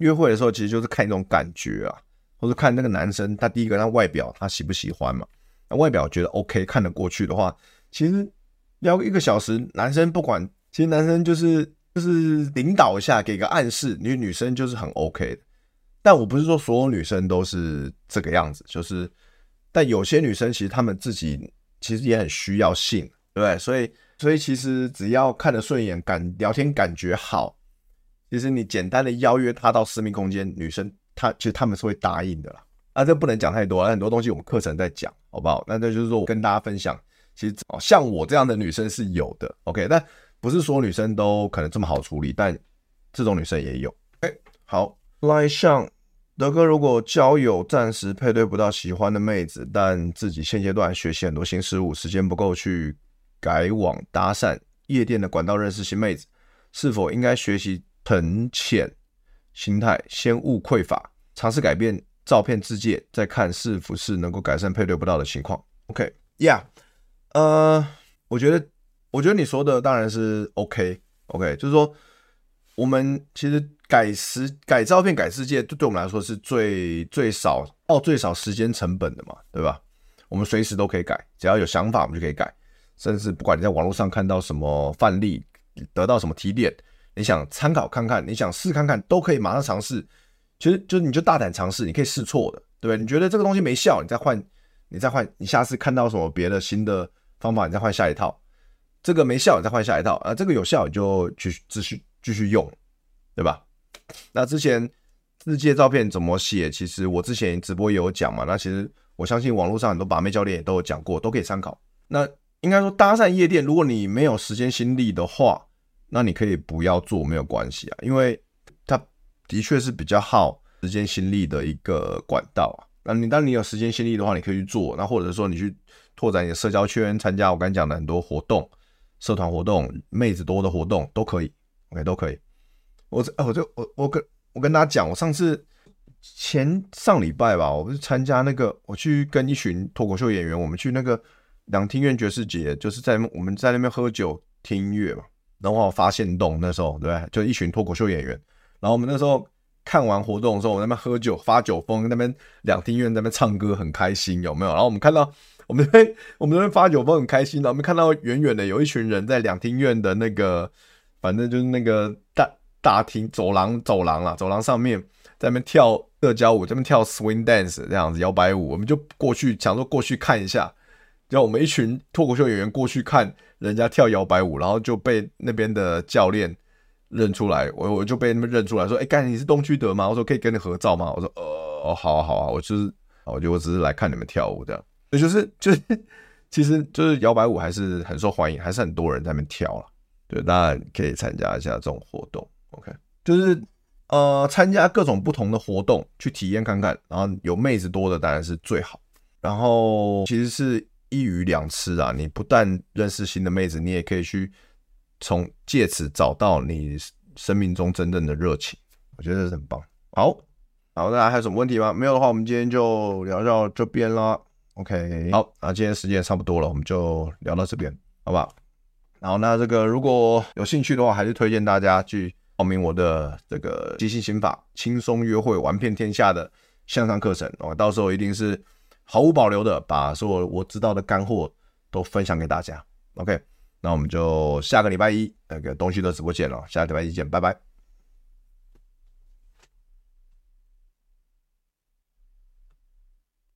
[0.00, 1.94] 约会的时候，其实就是看一种感觉啊，
[2.38, 5.26] 或者看那个男生，他第一个他外表他喜不喜欢嘛？
[5.68, 7.54] 那外表觉得 OK，看得过去的话，
[7.90, 8.26] 其实
[8.78, 10.42] 聊一个小时，男生不管，
[10.72, 15.42] 其实男生就是就是领导一下，给个暗示，女女生就是很 OK 的。
[16.02, 19.10] 但我不是说所有女生都是这个样子，就是，
[19.70, 23.58] 但有些女生其实她们自己其实也很需要性，对不对？
[23.58, 27.56] 所以所以其实只要看得顺眼，感聊天感觉好。
[28.30, 32.62] 其实你简单的邀约她到私密空间，女生她其实他们是会答应的啦。
[32.92, 35.64] 啊，这不能讲太多，很多东西我们课程在讲，好不好？
[35.66, 36.98] 那这就是说我跟大家分享，
[37.34, 39.86] 其实像我这样的女生是有的，OK？
[39.88, 40.04] 但
[40.40, 42.58] 不是说女生都可能这么好处理，但
[43.12, 44.32] 这种女生也有哎，
[44.64, 45.88] 好，来上
[46.36, 52.96] 德哥，如果交友暂时配对不到喜欢的妹子，但自己现阶段学习很多新事物，时间不够去
[53.38, 56.26] 改网搭讪夜店的管道认识新妹子，
[56.72, 58.90] 是否应该学习沉潜
[59.52, 66.62] 心态，先勿匮乏，尝试改变照片自介，再看是不是能够改善配对不到的情况？OK，Yeah，、
[67.34, 67.86] 呃，
[68.28, 68.66] 我觉得，
[69.10, 71.94] 我觉得你说的当然是 OK，OK，就是说。
[72.76, 79.78] 我们其实改时改照片改世界，对对我们来说是最最少哦最少时间成本的嘛，对吧？
[80.30, 82.50] 我们随时都可以改，只要有想法我们就可以改。
[82.96, 85.44] 甚至不管你在网络上看到什么范例，
[85.92, 86.74] 得到什么提点，
[87.14, 90.06] 你想参考看看，你想试看看，都可以马上尝试。
[90.58, 92.98] 其实就是你就大胆尝试，你可以试错的，对不对？
[92.98, 94.42] 你觉得这个东西没效，你再换，
[94.88, 98.40] 你再换，你下次看到什么别的新的方法，你再换下一套。
[99.02, 100.34] 这个没效，你再换下一套啊。
[100.34, 102.02] 这个有效，你就继续继续。
[102.22, 102.70] 继续用，
[103.34, 103.64] 对吧？
[104.30, 104.86] 那之前
[105.46, 106.70] 日记的照片怎么写？
[106.70, 108.44] 其实我之前直播也有讲嘛。
[108.44, 111.80] 那其实我相信网络上很多把妹教练也都有讲过，都可以参考。
[112.08, 112.28] 那
[112.60, 115.66] 应该说搭讪夜店，如果你没有时间心力的话，
[116.10, 118.38] 那你可以不要做，没有关系啊，因为
[118.86, 119.02] 它
[119.48, 122.84] 的确是比较耗时间心力的一个管道啊。
[123.02, 124.94] 那你当你有时间心力的话，你可以去做。
[124.94, 125.74] 那或者说你去
[126.14, 128.70] 拓展你的社交圈，参加我刚才讲的很多活动、
[129.20, 131.52] 社团活动、妹子多的活动都可以。
[131.90, 132.38] OK，都可以。
[133.08, 135.64] 我这，我就我我跟我跟大家讲，我上次
[136.20, 141.20] 前上礼拜吧，我不是参加那个，我去跟一群脱口秀演员，我们去那个
[141.66, 145.22] 两厅院爵士节，就是在我们在那边喝酒听音乐嘛。
[145.58, 147.22] 然后我发现动那时候，对？
[147.30, 148.30] 就一群脱口秀演员。
[148.80, 149.46] 然后我们那时候
[149.84, 154.70] 看完活动的时候，我在那边喝酒发酒疯，那边两厅院那边唱歌很开心，有没有？
[154.70, 155.30] 然后我们看到
[155.70, 160.70] 我们那边我们那边发酒疯很开心，的我们看到远远的有一群人在两厅院的那个。
[161.22, 162.50] 反正就是那个大
[162.80, 164.98] 大厅走廊走廊啦，走廊上面
[165.38, 170.72] 在那边跳社交舞，在那边跳 swing dance 这样子摇摆舞，我们就过去想说过去看一下，
[171.28, 176.56] 然后我们一群脱口秀演员过去看人家跳摇摆舞，然后就被那边的教练
[177.10, 180.08] 认出来，我我就被他们认出来说，哎，干你是东区德吗？
[180.08, 181.12] 我说可以跟你合照吗？
[181.14, 182.90] 我说呃，好啊好啊，我就是，
[183.26, 185.80] 我就我只是来看你们跳舞这样，也就是就是
[186.50, 189.86] 其实就是摇摆舞还是很受欢迎，还是很多人在那边跳了。
[190.26, 192.92] 对，当然可以参加一下这种活动，OK，
[193.24, 193.60] 就是
[194.08, 199.00] 呃参加各种不同的活动去体验看看，然后有妹子多的当然是最好，
[199.40, 204.52] 然后其实是一鱼两吃啊，你不但认识新的妹子，你也可以去
[205.18, 206.96] 从借此找到你
[207.34, 208.78] 生命中真正的热情，
[209.16, 209.82] 我觉得这是很棒。
[210.12, 210.36] 好，
[210.94, 211.92] 好，大家还有什么问题吗？
[211.92, 214.40] 没有的话，我们今天就聊到这边了
[214.80, 218.54] ，OK，好，那今天时间差不多了，我们就聊到这边，好不好？
[219.20, 226.50] 然后那这个如果有兴趣的话，还是推荐大家去报名我的这个即兴心法轻松约会玩遍天下的
[226.86, 228.58] 线上课程哦，到时候一定是
[229.04, 231.52] 毫无保留的把所有我知道的干货
[231.90, 232.82] 都分享给大家。
[233.14, 233.38] OK，
[233.80, 237.69] 那我们就下个礼拜一那个东西的直播见了，下个礼拜一见，拜拜。